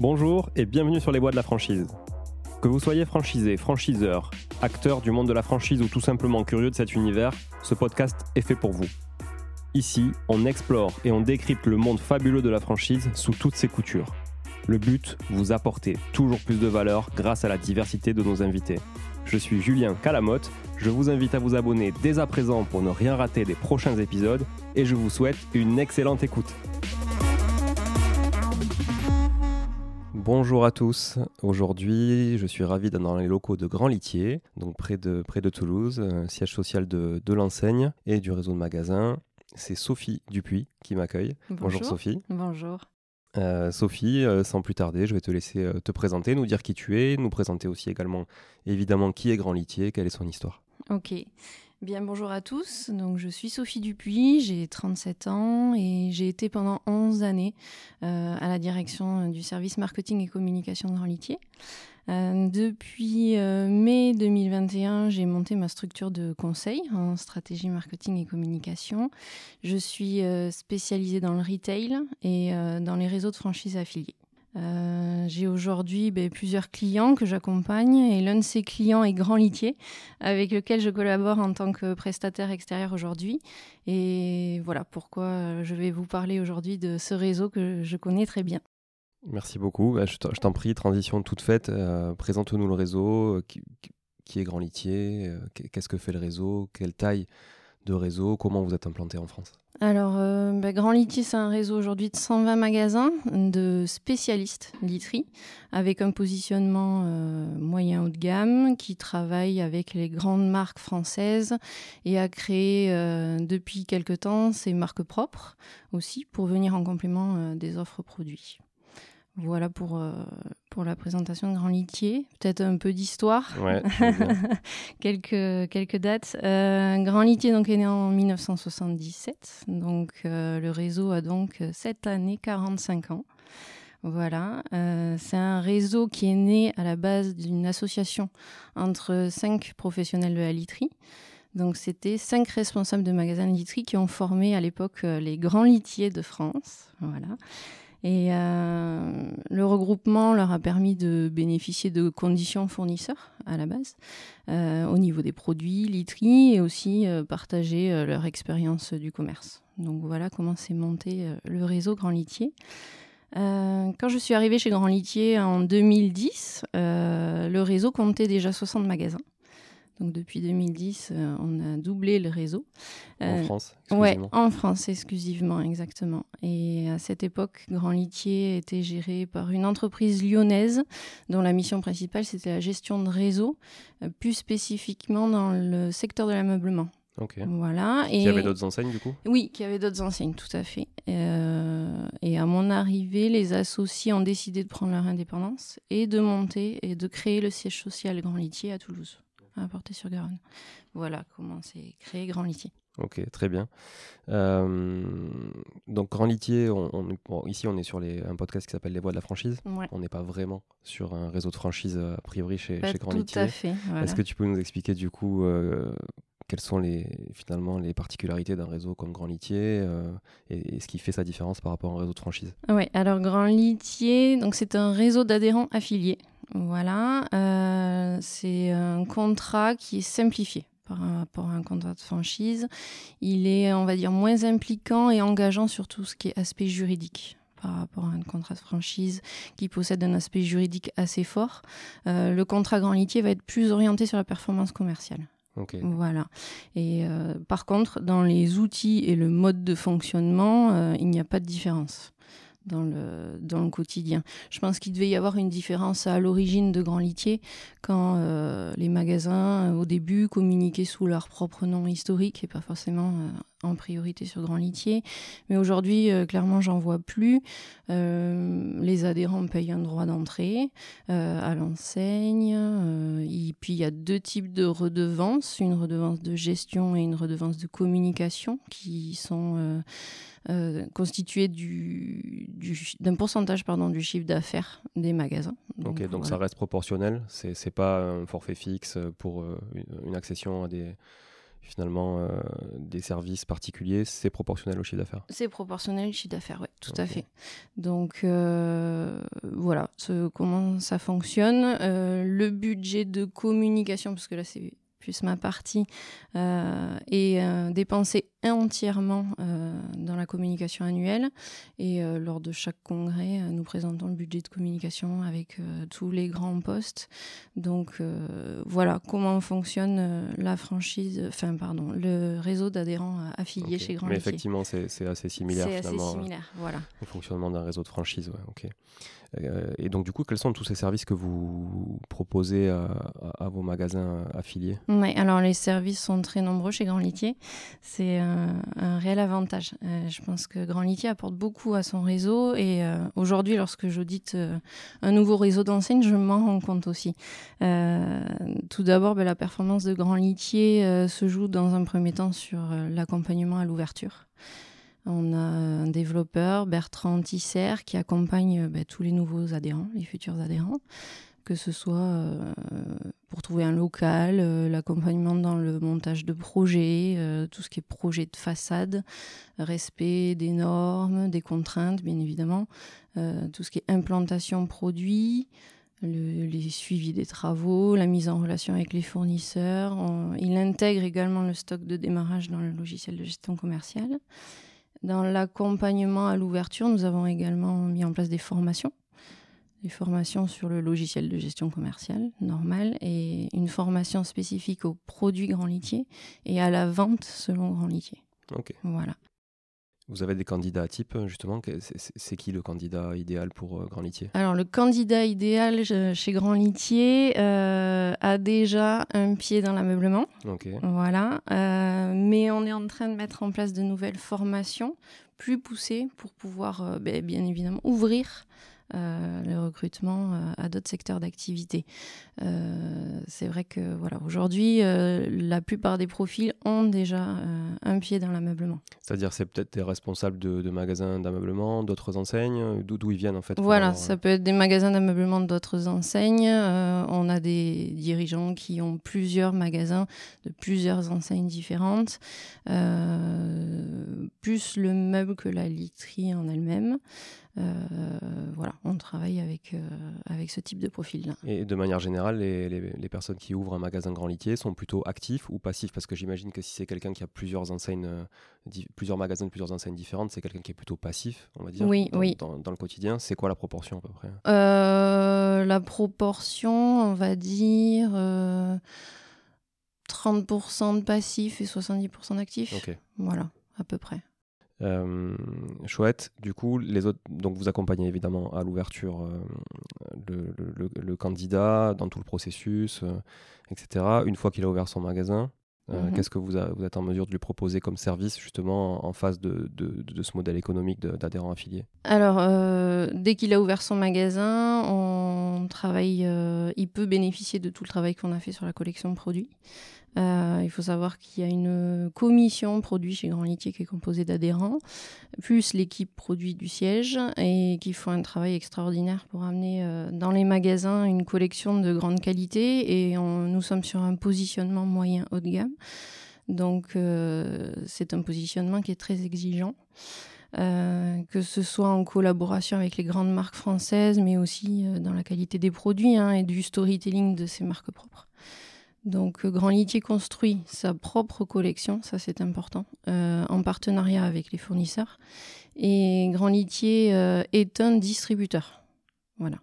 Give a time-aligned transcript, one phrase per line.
[0.00, 1.86] Bonjour et bienvenue sur les voies de la franchise.
[2.60, 4.30] Que vous soyez franchisé, franchiseur,
[4.60, 7.32] acteur du monde de la franchise ou tout simplement curieux de cet univers,
[7.62, 8.88] ce podcast est fait pour vous.
[9.74, 13.68] Ici, on explore et on décrypte le monde fabuleux de la franchise sous toutes ses
[13.68, 14.12] coutures.
[14.66, 18.80] Le but, vous apporter toujours plus de valeur grâce à la diversité de nos invités.
[19.26, 22.90] Je suis Julien Calamotte, je vous invite à vous abonner dès à présent pour ne
[22.90, 24.44] rien rater des prochains épisodes
[24.74, 26.52] et je vous souhaite une excellente écoute.
[30.22, 31.18] Bonjour à tous.
[31.42, 35.40] Aujourd'hui, je suis ravi d'être dans les locaux de Grand Litier, donc près de, près
[35.40, 39.16] de Toulouse, euh, siège social de, de l'enseigne et du réseau de magasins.
[39.54, 41.36] C'est Sophie Dupuis qui m'accueille.
[41.48, 41.82] Bonjour.
[41.86, 42.20] Sophie.
[42.28, 42.80] Bonjour.
[43.38, 46.62] Euh, Sophie, euh, sans plus tarder, je vais te laisser euh, te présenter, nous dire
[46.62, 48.26] qui tu es, nous présenter aussi également
[48.66, 50.62] évidemment qui est Grand Litier, quelle est son histoire.
[50.90, 51.14] Ok.
[51.82, 52.90] Bien, bonjour à tous.
[52.90, 57.54] Donc, je suis Sophie Dupuis, j'ai 37 ans et j'ai été pendant 11 années
[58.02, 61.38] à la direction du service marketing et communication de Grand Litier.
[62.08, 68.26] Euh, depuis euh, mai 2021, j'ai monté ma structure de conseil en stratégie marketing et
[68.26, 69.10] communication.
[69.62, 73.76] Je suis euh, spécialisée dans le retail et dans les réseaux de franchise
[74.54, 75.28] affiliés.
[75.28, 79.76] j'ai aujourd'hui ben, plusieurs clients que j'accompagne et l'un de ces clients est Grand Litier,
[80.20, 83.40] avec lequel je collabore en tant que prestataire extérieur aujourd'hui.
[83.86, 88.42] Et voilà pourquoi je vais vous parler aujourd'hui de ce réseau que je connais très
[88.42, 88.60] bien.
[89.26, 89.92] Merci beaucoup.
[89.94, 91.68] Bah, je t'en prie, transition toute faite.
[91.68, 93.36] Euh, présente-nous le réseau.
[93.36, 95.40] Euh, qui, est Grand Litier euh,
[95.72, 97.26] Qu'est-ce que fait le réseau Quelle taille
[97.84, 99.59] de réseau Comment vous êtes implanté en France?
[99.82, 100.14] Alors,
[100.60, 105.26] bah, Grand Litier, c'est un réseau aujourd'hui de 120 magasins de spécialistes literie,
[105.72, 107.00] avec un positionnement
[107.58, 111.56] moyen haut de gamme, qui travaille avec les grandes marques françaises
[112.04, 112.90] et a créé
[113.40, 115.56] depuis quelque temps ses marques propres
[115.92, 118.58] aussi, pour venir en complément des offres produits.
[119.42, 120.12] Voilà pour, euh,
[120.70, 122.26] pour la présentation de Grand Litier.
[122.38, 123.54] Peut-être un peu d'histoire.
[125.00, 126.36] quelques, quelques dates.
[126.42, 129.64] Euh, Grand Litier donc, est né en 1977.
[129.68, 133.24] Donc, euh, le réseau a donc cette année 45 ans.
[134.02, 134.62] Voilà,
[135.18, 138.30] c'est un réseau qui est né à la base d'une association
[138.74, 140.88] entre cinq professionnels de la literie.
[141.54, 145.64] Donc c'était cinq responsables de magasins de literie qui ont formé à l'époque les grands
[145.64, 146.88] litiers de France.
[147.00, 147.36] Voilà.
[148.02, 153.96] Et euh, le regroupement leur a permis de bénéficier de conditions fournisseurs à la base,
[154.48, 159.62] euh, au niveau des produits, literie, et aussi euh, partager leur expérience du commerce.
[159.76, 162.52] Donc voilà comment s'est monté le réseau Grand Litier.
[163.34, 169.20] quand je suis arrivée chez Grand Litier en 2010, le réseau comptait déjà 60 magasins.
[170.00, 172.64] Donc depuis 2010, euh, on a doublé le réseau.
[173.20, 174.00] en euh, France exclusivement.
[174.00, 176.24] Ouais, en France exclusivement, exactement.
[176.42, 180.82] Et à cette époque, Grand Litier était géré par une entreprise lyonnaise
[181.28, 183.58] dont la mission principale c'était la gestion de réseau,
[184.02, 186.88] euh, plus spécifiquement dans le secteur de l'ameublement.
[187.20, 187.38] Ok.
[187.46, 188.06] Voilà.
[188.10, 188.22] Et...
[188.22, 189.14] Qui avait d'autres enseignes du coup?
[189.26, 190.88] Oui, qui avait d'autres enseignes, tout à fait.
[191.06, 196.78] et à mon arrivée, les associés ont décidé de prendre leur indépendance et de monter
[196.80, 199.18] et de créer le siège social Grand Litier à Toulouse
[199.60, 200.38] à Porter-sur-Garonne.
[200.94, 202.72] Voilà comment c'est créé Grand Litier.
[202.98, 203.68] Ok, très bien.
[204.28, 205.02] Euh,
[205.86, 207.16] donc Grand Litier, on,
[207.46, 209.58] ici on est sur les, un podcast qui s'appelle Les Voix de la franchise.
[209.64, 213.12] On n'est pas vraiment sur un réseau de franchise euh, a priori chez, chez Grand
[213.12, 213.42] tout Litier.
[213.42, 213.74] À fait.
[214.02, 215.92] Est-ce que tu peux nous expliquer du coup euh,
[216.48, 219.86] quelles sont les, finalement les particularités d'un réseau comme Grand Litier
[220.50, 222.88] et, et, ce qui fait sa différence par rapport à un réseau de franchise Oui,
[222.92, 226.18] alors Grand Litier, donc c'est un réseau d'adhérents affiliés.
[226.54, 232.66] Voilà, euh, c'est un contrat qui est simplifié par rapport à un contrat de franchise.
[233.20, 236.66] Il est, on va dire, moins impliquant et engageant sur tout ce qui est aspect
[236.66, 239.20] juridique par rapport à un contrat de franchise
[239.56, 241.62] qui possède un aspect juridique assez fort.
[242.06, 245.28] Euh, le contrat grand litier va être plus orienté sur la performance commerciale.
[245.82, 246.26] Voilà.
[246.74, 251.24] Et euh, par contre, dans les outils et le mode de fonctionnement, il n'y a
[251.24, 252.12] pas de différence
[252.66, 254.22] dans le, dans le quotidien.
[254.50, 257.40] Je pense qu'il devait y avoir une différence à l'origine de Grand Litier,
[257.82, 263.08] quand euh, les magasins, au début, communiquaient sous leur propre nom historique et pas forcément
[263.08, 263.30] euh,
[263.62, 265.02] en priorité sur Grand Litier.
[265.48, 267.40] Mais aujourd'hui, euh, clairement, j'en vois plus.
[267.88, 270.70] les adhérents payent un droit d'entrée
[271.08, 272.56] à l'enseigne.
[273.28, 277.14] et puis, il y a deux types de redevances, une redevance de gestion et une
[277.14, 279.82] redevance de communication qui sont
[280.48, 282.48] euh, constitué du,
[282.98, 285.54] d'un pourcentage pardon, du chiffre d'affaires des magasins.
[285.76, 289.60] Donc, ok, donc ça reste proportionnel, c'est, pas un forfait fixe pour euh,
[290.06, 290.96] une, accession à des
[291.62, 292.28] finalement
[292.76, 296.92] des services particuliers, c'est proportionnel au chiffre d'affaires C'est proportionnel au chiffre d'affaires, oui, tout
[296.96, 297.26] à fait.
[297.76, 301.76] Donc voilà, ce, comment ça fonctionne.
[301.80, 305.86] le budget de communication, parce que là c'est plus ma partie,
[306.36, 311.30] euh, est euh, dépensée entièrement euh, dans la communication annuelle.
[311.78, 315.58] Et lors de chaque congrès, nous présentons le budget de communication avec
[315.90, 317.08] tous les grands postes.
[317.56, 318.02] Donc
[318.66, 324.64] voilà comment fonctionne la franchise, enfin pardon, le réseau d'adhérents affiliés chez Grand Mais effectivement,
[324.64, 325.66] c'est assez similaire.
[325.68, 326.80] C'est assez similaire, voilà.
[327.02, 328.68] Au fonctionnement d'un réseau de franchise, ouais, ok.
[329.38, 333.62] Euh, et donc, du coup, quels sont tous ces services que vous proposez à, vos
[333.62, 334.78] magasins affiliés?
[335.16, 337.36] Alors les services sont très nombreux chez Grand Litier.
[337.80, 339.74] C'est un, réel avantage.
[339.84, 343.88] Euh, je pense que Grand Litier apporte beaucoup à son réseau et euh, aujourd'hui, lorsque
[343.88, 344.36] j'audite
[345.02, 347.14] un nouveau réseau d'enseignes, je m'en rends compte aussi.
[347.60, 352.60] tout d'abord, ben, la performance de Grand Litier se joue dans un premier temps sur
[352.90, 354.26] l'accompagnement à l'ouverture.
[355.06, 360.04] On a un développeur, Bertrand Tisser, qui accompagne euh, bah, tous les nouveaux adhérents, les
[360.04, 360.80] futurs adhérents,
[361.44, 362.52] que ce soit euh,
[363.30, 367.16] pour trouver un local, euh, l'accompagnement dans le montage de projets,
[367.50, 369.02] tout ce qui est projet de façade,
[369.58, 372.66] respect des normes, des contraintes, bien évidemment,
[373.14, 375.48] tout ce qui est implantation produit.
[376.02, 379.98] Le, les suivis des travaux, la mise en relation avec les fournisseurs.
[380.38, 384.18] il intègre également le stock de démarrage dans le logiciel de gestion commerciale.
[385.02, 388.92] Dans l'accompagnement à l'ouverture, nous avons également mis en place des formations.
[389.82, 395.48] Des formations sur le logiciel de gestion commerciale normal et une formation spécifique aux produits
[395.48, 396.06] Grand Litier
[396.44, 398.22] et à la vente selon Grand Litier.
[398.54, 398.74] Ok.
[398.82, 399.14] Voilà.
[400.10, 401.60] Vous avez des candidats type, justement
[402.16, 404.28] C'est qui le candidat idéal pour euh, Grand Litier?
[404.34, 405.84] Alors, le candidat idéal
[406.14, 410.26] chez Grand Litier euh, a déjà un pied dans l'ameublement.
[410.46, 410.68] Ok.
[410.82, 411.40] Voilà.
[411.52, 414.96] Euh, mais on est en train de mettre en place de nouvelles formations
[415.38, 418.50] plus poussées pour pouvoir, ben, bien évidemment, ouvrir euh,
[418.94, 421.84] le recrutement euh, à d'autres secteurs d'activité.
[422.42, 427.36] Euh, c'est vrai que voilà, aujourd'hui, la plupart des profils ont déjà
[427.82, 428.80] un pied dans l'ameublement.
[429.00, 433.58] C'est-à-dire, c'est peut-être des responsables de, magasins d'ameublement, d'autres enseignes, d'où ils viennent en fait
[433.60, 436.48] Voilà, ça peut être des magasins d'ameublement d'autres enseignes.
[436.48, 440.06] on a des dirigeants qui ont plusieurs magasins
[440.44, 442.20] de plusieurs enseignes différentes,
[444.40, 446.98] plus le meuble que la literie en elle-même.
[447.60, 448.18] Euh,
[448.56, 449.88] voilà, on travaille avec, euh,
[450.26, 451.34] avec ce type de profil-là.
[451.44, 455.02] Et de manière générale, les, les, personnes qui ouvrent un magasin grand litier sont plutôt
[455.06, 455.92] actifs ou passifs?
[455.92, 458.24] Parce que j'imagine que si c'est quelqu'un qui a plusieurs enseignes, euh,
[458.96, 461.86] plusieurs magasins de plusieurs enseignes différentes, c'est quelqu'un qui est plutôt passif, on va dire,
[461.86, 462.36] oui, dans, oui.
[462.36, 463.18] Dans, le quotidien.
[463.18, 464.30] C'est quoi la proportion à peu près?
[464.44, 468.10] La proportion, on va dire...
[470.10, 472.74] 30% de passifs et 70% d'actifs.
[472.74, 472.96] Ok.
[473.16, 474.20] Voilà, à peu près.
[474.82, 475.36] Euh,
[475.86, 476.30] chouette.
[476.40, 480.54] Du coup, les autres, donc vous accompagnez évidemment à l'ouverture euh,
[480.96, 483.12] le, candidat dans tout le processus, euh,
[483.70, 484.04] etc.
[484.24, 485.50] Une fois qu'il a ouvert son magasin,
[485.88, 486.12] mhm.
[486.14, 489.38] qu'est-ce que vous, vous, êtes en mesure de lui proposer comme service justement en, face
[489.38, 492.40] de, de, ce modèle économique d'adhérents affiliés Alors,
[493.12, 496.26] dès qu'il a ouvert son magasin, on travaille,
[496.76, 499.50] il peut bénéficier de tout le travail qu'on a fait sur la collection de produits.
[500.18, 503.86] Euh, il faut savoir qu'il y a une commission produit chez Grand Litier qui est
[503.86, 504.78] composée d'adhérents,
[505.40, 510.32] plus l'équipe produit du siège, et qui font un travail extraordinaire pour amener euh, dans
[510.32, 513.10] les magasins une collection de grande qualité.
[513.10, 515.74] Et nous sommes sur un positionnement moyen haut de gamme.
[516.48, 519.74] Donc euh, c'est un positionnement qui est très exigeant.
[520.52, 525.58] que ce soit en collaboration avec les grandes marques françaises, mais aussi dans la qualité
[525.58, 528.26] des produits hein, et du storytelling de ces marques propres.
[529.04, 534.52] Donc euh, Grand Litier construit sa propre collection, ça c'est important, euh, en partenariat avec
[534.52, 535.18] les fournisseurs.
[535.76, 538.82] Et Grand Litier euh, est un distributeur.
[539.38, 539.58] Voilà.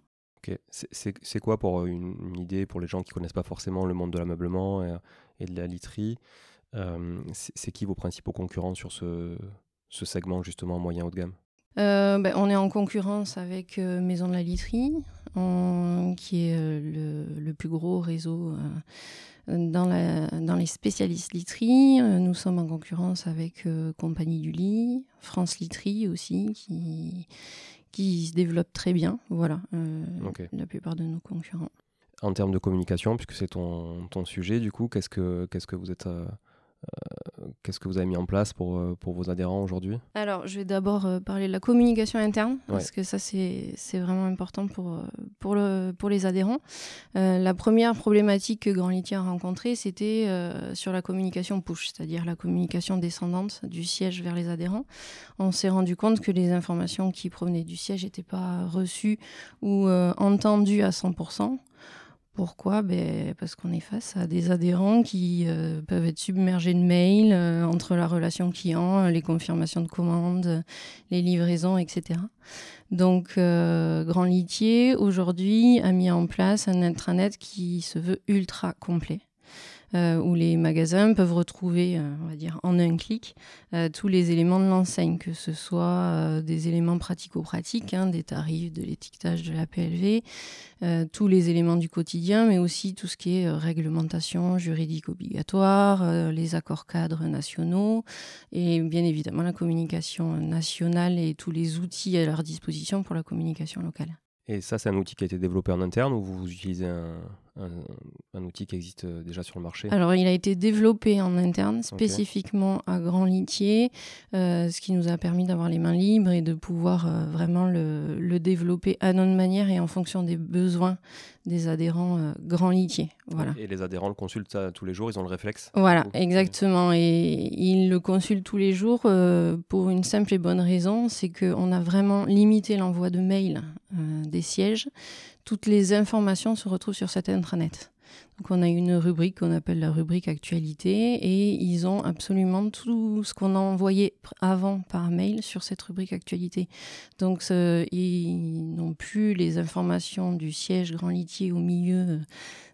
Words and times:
C'est 0.70 1.40
quoi 1.40 1.58
pour 1.58 1.84
une, 1.84 2.34
idée 2.38 2.64
pour 2.64 2.80
les 2.80 2.86
gens 2.86 3.02
qui 3.02 3.10
connaissent 3.10 3.34
pas 3.34 3.42
forcément 3.42 3.84
le 3.84 3.92
monde 3.92 4.10
de 4.12 4.18
l'ameublement 4.18 4.82
et, 5.40 5.44
de 5.44 5.54
la 5.54 5.66
literie 5.66 6.16
C'est 7.32 7.70
qui 7.70 7.84
vos 7.84 7.94
principaux 7.94 8.32
concurrents 8.32 8.74
sur 8.74 8.90
ce 8.90 9.36
segment 9.90 10.42
justement 10.42 10.78
moyen 10.78 11.04
haut 11.04 11.10
de 11.10 11.16
gamme? 11.16 11.34
Ben, 11.78 12.32
On 12.36 12.50
est 12.50 12.56
en 12.56 12.68
concurrence 12.68 13.38
avec 13.38 13.78
Maison 13.78 14.28
de 14.28 14.32
la 14.32 14.42
Literie, 14.42 14.92
qui 16.16 16.48
est 16.48 16.56
le, 16.56 17.24
le, 17.38 17.54
plus 17.54 17.68
gros 17.68 18.00
réseau 18.00 18.56
dans, 19.48 19.86
la, 19.86 20.26
dans 20.40 20.56
les 20.56 20.66
spécialistes 20.66 21.32
literie, 21.32 22.00
euh, 22.00 22.18
nous 22.18 22.34
sommes 22.34 22.58
en 22.58 22.66
concurrence 22.66 23.26
avec 23.26 23.66
euh, 23.66 23.92
Compagnie 23.94 24.40
du 24.40 24.52
Lit, 24.52 25.06
France 25.20 25.58
Literie 25.58 26.06
aussi, 26.08 26.52
qui, 26.52 27.26
qui 27.92 28.26
se 28.26 28.34
développe 28.34 28.72
très 28.72 28.92
bien. 28.92 29.18
Voilà, 29.30 29.60
euh, 29.74 30.04
la 30.52 30.66
plupart 30.66 30.96
de 30.96 31.04
nos 31.04 31.20
concurrents. 31.20 31.70
En 32.20 32.32
termes 32.32 32.50
de 32.50 32.58
communication, 32.58 33.16
puisque 33.16 33.32
c'est 33.32 33.48
ton, 33.48 34.06
ton, 34.08 34.24
sujet, 34.24 34.60
du 34.60 34.72
coup, 34.72 34.88
qu'est-ce 34.88 35.08
que, 35.08 35.46
qu'est-ce 35.50 35.66
que 35.66 35.76
vous 35.76 35.90
êtes 35.90 36.08
Qu'est-ce 37.62 37.80
que 37.80 37.88
vous 37.88 37.98
avez 37.98 38.06
mis 38.06 38.16
en 38.16 38.24
place 38.24 38.52
pour, 38.52 38.76
euh, 38.76 38.96
pour 38.98 39.14
vos 39.14 39.30
adhérents 39.30 39.62
aujourd'hui? 39.62 39.98
Alors, 40.14 40.46
je 40.46 40.58
vais 40.58 40.64
d'abord 40.64 41.06
euh, 41.06 41.20
parler 41.20 41.46
de 41.46 41.52
la 41.52 41.60
communication 41.60 42.18
interne, 42.18 42.58
parce 42.66 42.90
que 42.90 43.02
ça, 43.02 43.18
c'est 43.18 43.74
vraiment 43.94 44.24
important 44.26 44.68
pour, 44.68 44.92
euh, 44.92 45.02
pour, 45.38 45.54
le, 45.54 45.92
pour 45.96 46.08
les 46.08 46.26
adhérents. 46.26 46.58
la 47.14 47.54
première 47.54 47.94
problématique 47.94 48.62
que 48.62 48.70
Grand 48.70 48.88
Litier 48.88 49.16
a 49.16 49.22
rencontrée, 49.22 49.74
c'était 49.74 50.28
sur 50.74 50.92
la 50.92 51.02
communication 51.02 51.60
push, 51.60 51.88
c'est-à-dire 51.88 52.24
la 52.24 52.36
communication 52.36 52.96
descendante 52.96 53.60
du 53.64 53.84
siège 53.84 54.22
vers 54.22 54.34
les 54.34 54.48
adhérents. 54.48 54.84
On 55.38 55.52
s'est 55.52 55.68
rendu 55.68 55.96
compte 55.96 56.20
que 56.20 56.32
les 56.32 56.50
informations 56.50 57.10
qui 57.10 57.30
provenaient 57.30 57.64
du 57.64 57.76
siège 57.76 58.04
n'étaient 58.04 58.22
pas 58.22 58.66
reçues 58.66 59.18
ou 59.62 59.88
entendues 59.88 60.82
à 60.82 60.90
100%. 60.90 61.58
Pourquoi? 62.38 62.82
Ben, 62.82 63.34
Parce 63.34 63.56
qu'on 63.56 63.72
est 63.72 63.80
face 63.80 64.16
à 64.16 64.28
des 64.28 64.52
adhérents 64.52 65.02
qui 65.02 65.46
euh, 65.48 65.80
peuvent 65.82 66.06
être 66.06 66.20
submergés 66.20 66.72
de 66.72 66.78
mails 66.78 67.32
euh, 67.32 67.66
entre 67.66 67.96
la 67.96 68.06
relation 68.06 68.52
client, 68.52 69.00
euh, 69.00 69.10
les 69.10 69.22
confirmations 69.22 69.80
de 69.80 69.88
commandes, 69.88 70.62
les 71.10 71.20
livraisons, 71.20 71.78
etc. 71.78 72.20
Donc, 72.92 73.34
Grand 73.34 74.22
Litier, 74.22 74.94
aujourd'hui, 74.94 75.80
a 75.80 75.90
mis 75.90 76.12
en 76.12 76.28
place 76.28 76.68
un 76.68 76.80
intranet 76.82 77.30
qui 77.30 77.82
se 77.82 77.98
veut 77.98 78.20
ultra 78.28 78.72
complet. 78.74 79.18
Euh, 79.94 80.18
où 80.18 80.34
les 80.34 80.58
magasins 80.58 81.14
peuvent 81.14 81.32
retrouver, 81.32 81.96
euh, 81.96 82.14
on 82.22 82.28
va 82.28 82.36
dire, 82.36 82.60
en 82.62 82.78
un 82.78 82.98
clic, 82.98 83.34
euh, 83.72 83.88
tous 83.88 84.06
les 84.06 84.30
éléments 84.30 84.60
de 84.60 84.66
l'enseigne, 84.66 85.16
que 85.16 85.32
ce 85.32 85.54
soit 85.54 86.42
des 86.42 86.68
éléments 86.68 86.98
pratico-pratiques, 86.98 87.94
hein, 87.94 88.06
des 88.06 88.22
tarifs, 88.22 88.72
de 88.72 88.82
l'étiquetage 88.82 89.44
de 89.44 89.54
la 89.54 89.66
PLV, 89.66 90.22
tous 91.12 91.26
les 91.26 91.50
éléments 91.50 91.76
du 91.76 91.88
quotidien, 91.88 92.46
mais 92.46 92.58
aussi 92.58 92.94
tout 92.94 93.06
ce 93.06 93.16
qui 93.16 93.38
est 93.38 93.50
réglementation 93.50 94.58
juridique 94.58 95.08
obligatoire, 95.08 96.30
les 96.30 96.54
accords 96.54 96.86
cadres 96.86 97.24
nationaux, 97.24 98.04
et 98.52 98.80
bien 98.80 99.04
évidemment 99.04 99.42
la 99.42 99.52
communication 99.52 100.36
nationale 100.36 101.18
et 101.18 101.34
tous 101.34 101.50
les 101.50 101.78
outils 101.78 102.16
à 102.16 102.24
leur 102.24 102.42
disposition 102.42 103.02
pour 103.02 103.14
la 103.14 103.22
communication 103.22 103.82
locale. 103.82 104.18
Et 104.46 104.60
ça, 104.60 104.78
c'est 104.78 104.88
un 104.88 104.96
outil 104.96 105.14
qui 105.14 105.24
a 105.24 105.26
été 105.26 105.38
développé 105.38 105.72
en 105.72 105.80
interne 105.80 106.12
ou 106.12 106.22
vous 106.22 106.50
utilisez 106.50 106.86
un, 106.86 107.20
un, 108.34 108.42
outil 108.42 108.66
qui 108.66 108.76
existe 108.76 109.04
euh, 109.04 109.22
déjà 109.22 109.42
sur 109.42 109.58
le 109.58 109.62
marché 109.62 109.88
Alors, 109.90 110.14
il 110.14 110.26
a 110.26 110.30
été 110.30 110.54
développé 110.54 111.20
en 111.20 111.36
interne, 111.36 111.82
spécifiquement 111.82 112.82
à 112.86 112.98
Grand 113.00 113.24
Litier, 113.24 113.90
euh, 114.34 114.70
ce 114.70 114.80
qui 114.80 114.92
nous 114.92 115.08
a 115.08 115.18
permis 115.18 115.44
d'avoir 115.44 115.68
les 115.68 115.78
mains 115.78 115.94
libres 115.94 116.30
et 116.30 116.42
de 116.42 116.54
pouvoir 116.54 117.06
euh, 117.06 117.24
vraiment 117.26 117.66
le, 117.66 118.16
le, 118.18 118.38
développer 118.38 118.96
à 119.00 119.12
notre 119.12 119.34
manière 119.34 119.70
et 119.70 119.80
en 119.80 119.86
fonction 119.86 120.22
des 120.22 120.36
besoins 120.36 120.98
des 121.46 121.66
adhérents 121.66 122.34
Grand 122.42 122.68
Litier. 122.68 123.08
Voilà. 123.26 123.54
Et 123.56 123.66
les 123.66 123.80
adhérents 123.80 124.08
le 124.08 124.14
consultent 124.14 124.58
tous 124.74 124.84
les 124.84 124.92
jours, 124.92 125.10
ils 125.10 125.18
ont 125.18 125.22
le 125.22 125.28
réflexe 125.28 125.70
Voilà, 125.74 126.04
exactement. 126.12 126.92
Et 126.92 127.48
ils 127.52 127.88
le 127.88 128.00
consultent 128.00 128.44
tous 128.44 128.58
les 128.58 128.74
jours 128.74 129.06
pour 129.68 129.88
une 129.88 130.04
simple 130.04 130.34
et 130.34 130.38
bonne 130.38 130.60
raison, 130.60 131.08
c'est 131.08 131.30
qu'on 131.30 131.72
a 131.72 131.80
vraiment 131.80 132.26
limité 132.26 132.76
l'envoi 132.76 133.08
de 133.08 133.20
mails 133.20 133.62
des 133.92 134.42
sièges 134.42 134.90
toutes 135.48 135.64
les 135.64 135.94
informations 135.94 136.56
se 136.56 136.68
retrouvent 136.68 136.92
sur 136.92 137.08
cet 137.08 137.30
intranet. 137.30 137.90
Donc 138.36 138.50
on 138.50 138.60
a 138.60 138.68
une 138.68 138.94
rubrique 138.96 139.38
qu'on 139.38 139.50
appelle 139.50 139.78
la 139.78 139.90
rubrique 139.90 140.28
actualité 140.28 141.14
et 141.14 141.54
ils 141.54 141.86
ont 141.86 142.02
absolument 142.02 142.68
tout 142.68 143.24
ce 143.24 143.32
qu'on 143.32 143.54
a 143.54 143.58
envoyé 143.58 144.12
avant 144.42 144.80
par 144.80 145.10
mail 145.10 145.42
sur 145.42 145.62
cette 145.62 145.80
rubrique 145.80 146.12
actualité. 146.12 146.68
Donc 147.18 147.42
ils 147.48 148.74
n'ont 148.74 148.92
plus 148.92 149.32
les 149.32 149.56
informations 149.56 150.34
du 150.34 150.52
siège 150.52 150.92
Grand 150.92 151.08
Litier 151.08 151.50
au 151.50 151.60
milieu 151.60 152.20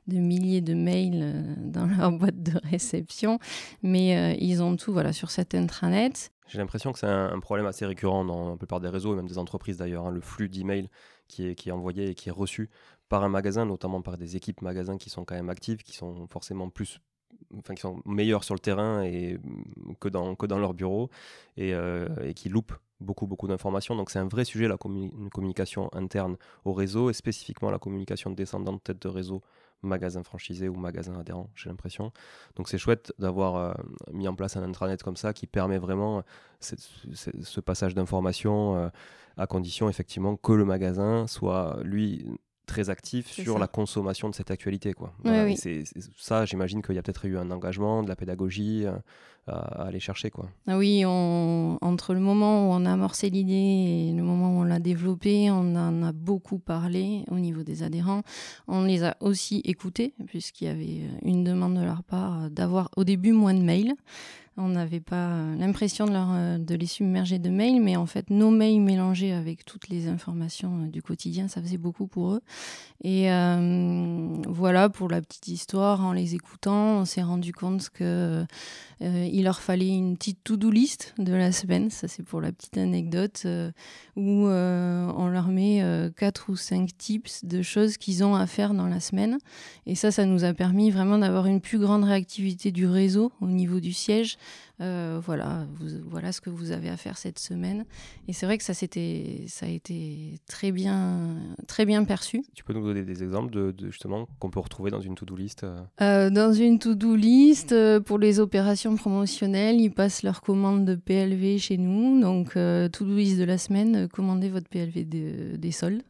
de 0.06 0.18
milliers 0.18 0.60
de 0.60 0.74
mails 0.74 1.20
euh, 1.22 1.54
dans 1.58 1.86
leur 1.86 2.12
boîte 2.18 2.42
de 2.42 2.58
réception, 2.64 3.38
mais 3.82 4.16
euh, 4.16 4.36
ils 4.38 4.62
ont 4.62 4.76
tout 4.76 4.92
voilà 4.92 5.12
sur 5.12 5.30
cet 5.30 5.54
intranet. 5.54 6.30
J'ai 6.46 6.58
l'impression 6.58 6.92
que 6.92 6.98
c'est 6.98 7.06
un, 7.06 7.40
problème 7.40 7.66
assez 7.66 7.86
récurrent 7.86 8.24
dans 8.24 8.50
la 8.50 8.56
plupart 8.56 8.80
des 8.80 8.88
réseaux 8.88 9.14
et 9.14 9.16
même 9.16 9.28
des 9.28 9.38
entreprises 9.38 9.78
d'ailleurs, 9.78 10.06
hein, 10.06 10.10
le 10.10 10.20
flux 10.20 10.48
d'emails 10.48 10.90
qui 11.26 11.46
est, 11.46 11.54
qui 11.54 11.70
est 11.70 11.72
envoyé 11.72 12.10
et 12.10 12.14
qui 12.14 12.28
est 12.28 12.32
reçu 12.32 12.68
par 13.08 13.24
un 13.24 13.30
magasin, 13.30 13.64
notamment 13.64 14.02
par 14.02 14.18
des 14.18 14.36
équipes 14.36 14.60
magasins 14.60 14.98
qui 14.98 15.08
sont 15.08 15.24
quand 15.24 15.34
même 15.34 15.48
actives, 15.48 15.82
qui 15.82 15.94
sont 15.94 16.26
forcément 16.28 16.68
plus 16.68 17.00
enfin 17.58 17.74
qui 17.74 17.82
sont 17.82 18.00
meilleurs 18.04 18.44
sur 18.44 18.54
le 18.54 18.60
terrain 18.60 19.02
et 19.02 19.38
que 20.00 20.08
dans 20.08 20.34
que 20.34 20.46
dans 20.46 20.58
leur 20.58 20.74
bureau 20.74 21.10
et, 21.56 21.74
euh, 21.74 22.08
et 22.22 22.34
qui 22.34 22.48
loupent 22.48 22.74
beaucoup 23.00 23.26
beaucoup 23.26 23.48
d'informations 23.48 23.96
donc 23.96 24.10
c'est 24.10 24.18
un 24.18 24.28
vrai 24.28 24.44
sujet 24.44 24.68
la 24.68 24.76
communication 24.76 25.90
interne 25.92 26.36
au 26.64 26.72
réseau 26.72 27.10
et 27.10 27.12
spécifiquement 27.12 27.70
la 27.70 27.78
communication 27.78 28.30
descendante 28.30 28.82
tête 28.84 29.02
de 29.02 29.08
réseau 29.08 29.42
magasin 29.82 30.22
franchisé 30.22 30.68
ou 30.68 30.74
magasin 30.74 31.18
adhérent 31.18 31.50
j'ai 31.54 31.68
l'impression. 31.68 32.12
Donc 32.56 32.68
c'est 32.68 32.78
chouette 32.78 33.12
d'avoir 33.18 33.56
euh, 33.56 33.74
mis 34.12 34.28
en 34.28 34.34
place 34.34 34.56
un 34.56 34.62
intranet 34.62 35.02
comme 35.02 35.16
ça 35.16 35.32
qui 35.32 35.46
permet 35.46 35.78
vraiment 35.78 36.22
ce 36.60 37.60
passage 37.60 37.94
d'informations 37.94 38.76
euh, 38.76 38.88
à 39.36 39.46
condition 39.46 39.88
effectivement 39.88 40.36
que 40.36 40.52
le 40.52 40.64
magasin 40.64 41.26
soit 41.26 41.78
lui 41.82 42.26
très 42.66 42.90
actif 42.90 43.28
sur 43.28 43.58
la 43.58 43.66
consommation 43.66 44.28
de 44.28 44.34
cette 44.34 44.50
actualité. 44.50 44.92
Quoi. 44.92 45.12
C'est, 45.56 45.84
ça, 46.16 46.44
j'imagine 46.44 46.82
qu'il 46.82 46.94
y 46.94 46.98
a 46.98 47.02
peut-être 47.02 47.24
eu 47.26 47.38
un 47.38 47.50
engagement, 47.50 48.02
de 48.02 48.08
la 48.08 48.16
pédagogie 48.16 48.84
euh, 48.86 48.92
à, 49.46 49.86
aller 49.86 50.00
chercher. 50.00 50.30
Quoi. 50.30 50.48
Ah 50.66 50.78
oui, 50.78 51.04
entre 51.04 52.14
le 52.14 52.20
moment 52.20 52.68
où 52.68 52.72
on 52.72 52.84
a 52.86 52.92
amorcé 52.92 53.30
l'idée 53.30 54.10
et 54.10 54.12
le 54.12 54.22
moment 54.22 54.56
où 54.56 54.60
on 54.60 54.64
l'a 54.64 54.78
développée, 54.78 55.50
on 55.50 55.76
en 55.76 56.02
a 56.02 56.12
beaucoup 56.12 56.58
parlé 56.58 57.24
au 57.30 57.38
niveau 57.38 57.62
des 57.62 57.82
adhérents. 57.82 58.22
On 58.68 58.84
les 58.84 59.04
a 59.04 59.16
aussi 59.20 59.60
écoutés, 59.64 60.14
puisqu'il 60.26 60.64
y 60.64 60.70
avait 60.70 61.00
une 61.22 61.44
demande 61.44 61.76
de 61.76 61.84
leur 61.84 62.02
part 62.02 62.50
d'avoir 62.50 62.90
au 62.96 63.04
début 63.04 63.32
moins 63.32 63.54
de 63.54 63.62
mails. 63.62 63.94
On 64.56 64.68
n'avait 64.68 65.00
pas 65.00 65.30
euh, 65.30 65.56
l'impression 65.56 66.06
de, 66.06 66.12
euh, 66.14 66.58
de 66.58 66.76
les 66.76 66.86
submerger 66.86 67.40
de 67.40 67.50
mails, 67.50 67.80
mais 67.80 67.96
en 67.96 68.06
fait, 68.06 68.30
nos 68.30 68.50
mails 68.50 68.80
mélangés 68.80 69.32
avec 69.32 69.64
toutes 69.64 69.88
les 69.88 70.06
informations 70.06 70.84
euh, 70.84 70.86
du 70.86 71.02
quotidien, 71.02 71.48
ça 71.48 71.60
faisait 71.60 71.76
beaucoup 71.76 72.06
pour 72.06 72.34
eux. 72.34 72.40
Et 73.02 73.28
voilà, 74.46 74.88
pour 74.88 75.10
la 75.10 75.20
petite 75.20 75.48
histoire, 75.48 76.00
en 76.02 76.12
les 76.12 76.34
écoutant, 76.34 77.00
on 77.00 77.04
s'est 77.04 77.22
rendu 77.22 77.52
compte 77.52 77.90
que 77.90 78.46
il 79.00 79.42
leur 79.42 79.60
fallait 79.60 79.88
une 79.88 80.16
petite 80.16 80.42
to-do 80.42 80.70
list 80.70 81.14
de 81.18 81.34
la 81.34 81.52
semaine. 81.52 81.90
Ça, 81.90 82.08
c'est 82.08 82.22
pour 82.22 82.40
la 82.40 82.50
petite 82.50 82.78
anecdote, 82.78 83.46
où 84.16 84.46
on 84.46 85.28
leur 85.28 85.48
met 85.48 85.82
quatre 86.16 86.48
ou 86.48 86.56
cinq 86.56 86.96
tips 86.96 87.44
de 87.44 87.60
choses 87.60 87.98
qu'ils 87.98 88.24
ont 88.24 88.34
à 88.34 88.46
faire 88.46 88.72
dans 88.72 88.86
la 88.86 89.00
semaine. 89.00 89.36
Et 89.84 89.96
ça, 89.96 90.10
ça 90.10 90.24
nous 90.24 90.44
a 90.44 90.54
permis 90.54 90.90
vraiment 90.90 91.18
d'avoir 91.18 91.44
une 91.44 91.60
plus 91.60 91.78
grande 91.78 92.04
réactivité 92.04 92.72
du 92.72 92.86
réseau 92.86 93.32
au 93.42 93.48
niveau 93.48 93.80
du 93.80 93.92
siège 93.92 94.38
euh, 94.80 95.20
voilà, 95.24 95.66
voilà 96.04 96.32
ce 96.32 96.40
que 96.40 96.50
vous 96.50 96.70
avez 96.70 96.88
à 96.88 96.96
faire 96.96 97.16
cette 97.16 97.38
semaine. 97.38 97.84
Et 98.28 98.32
c'est 98.32 98.46
vrai 98.46 98.58
que 98.58 98.64
ça, 98.64 98.74
c'était, 98.74 99.44
ça 99.48 99.66
a 99.66 99.68
été 99.68 100.38
très 100.46 100.72
bien, 100.72 101.36
très 101.66 101.84
bien 101.84 102.04
perçu. 102.04 102.42
Tu 102.54 102.64
peux 102.64 102.72
nous 102.72 102.84
donner 102.84 103.02
des 103.02 103.22
exemples 103.22 103.52
de, 103.52 103.74
justement 103.90 104.26
qu'on 104.38 104.50
peut 104.50 104.60
retrouver 104.60 104.90
dans 104.90 105.00
une 105.00 105.14
to-do 105.14 105.36
list 105.36 105.64
euh 105.64 105.80
euh, 106.00 106.30
Dans 106.30 106.52
une 106.52 106.78
to-do 106.78 107.14
list, 107.14 107.74
pour 108.00 108.18
les 108.18 108.40
opérations 108.40 108.96
promotionnelles, 108.96 109.80
ils 109.80 109.92
passent 109.92 110.22
leur 110.22 110.42
commande 110.42 110.84
de 110.84 110.94
PLV 110.94 111.58
chez 111.58 111.76
nous. 111.76 112.20
Donc, 112.20 112.54
to-do 112.54 113.14
list 113.16 113.38
de 113.38 113.44
la 113.44 113.58
semaine, 113.58 114.08
commandez 114.08 114.48
votre 114.48 114.68
PLV 114.68 115.04
des 115.04 115.72
soldes. 115.72 116.02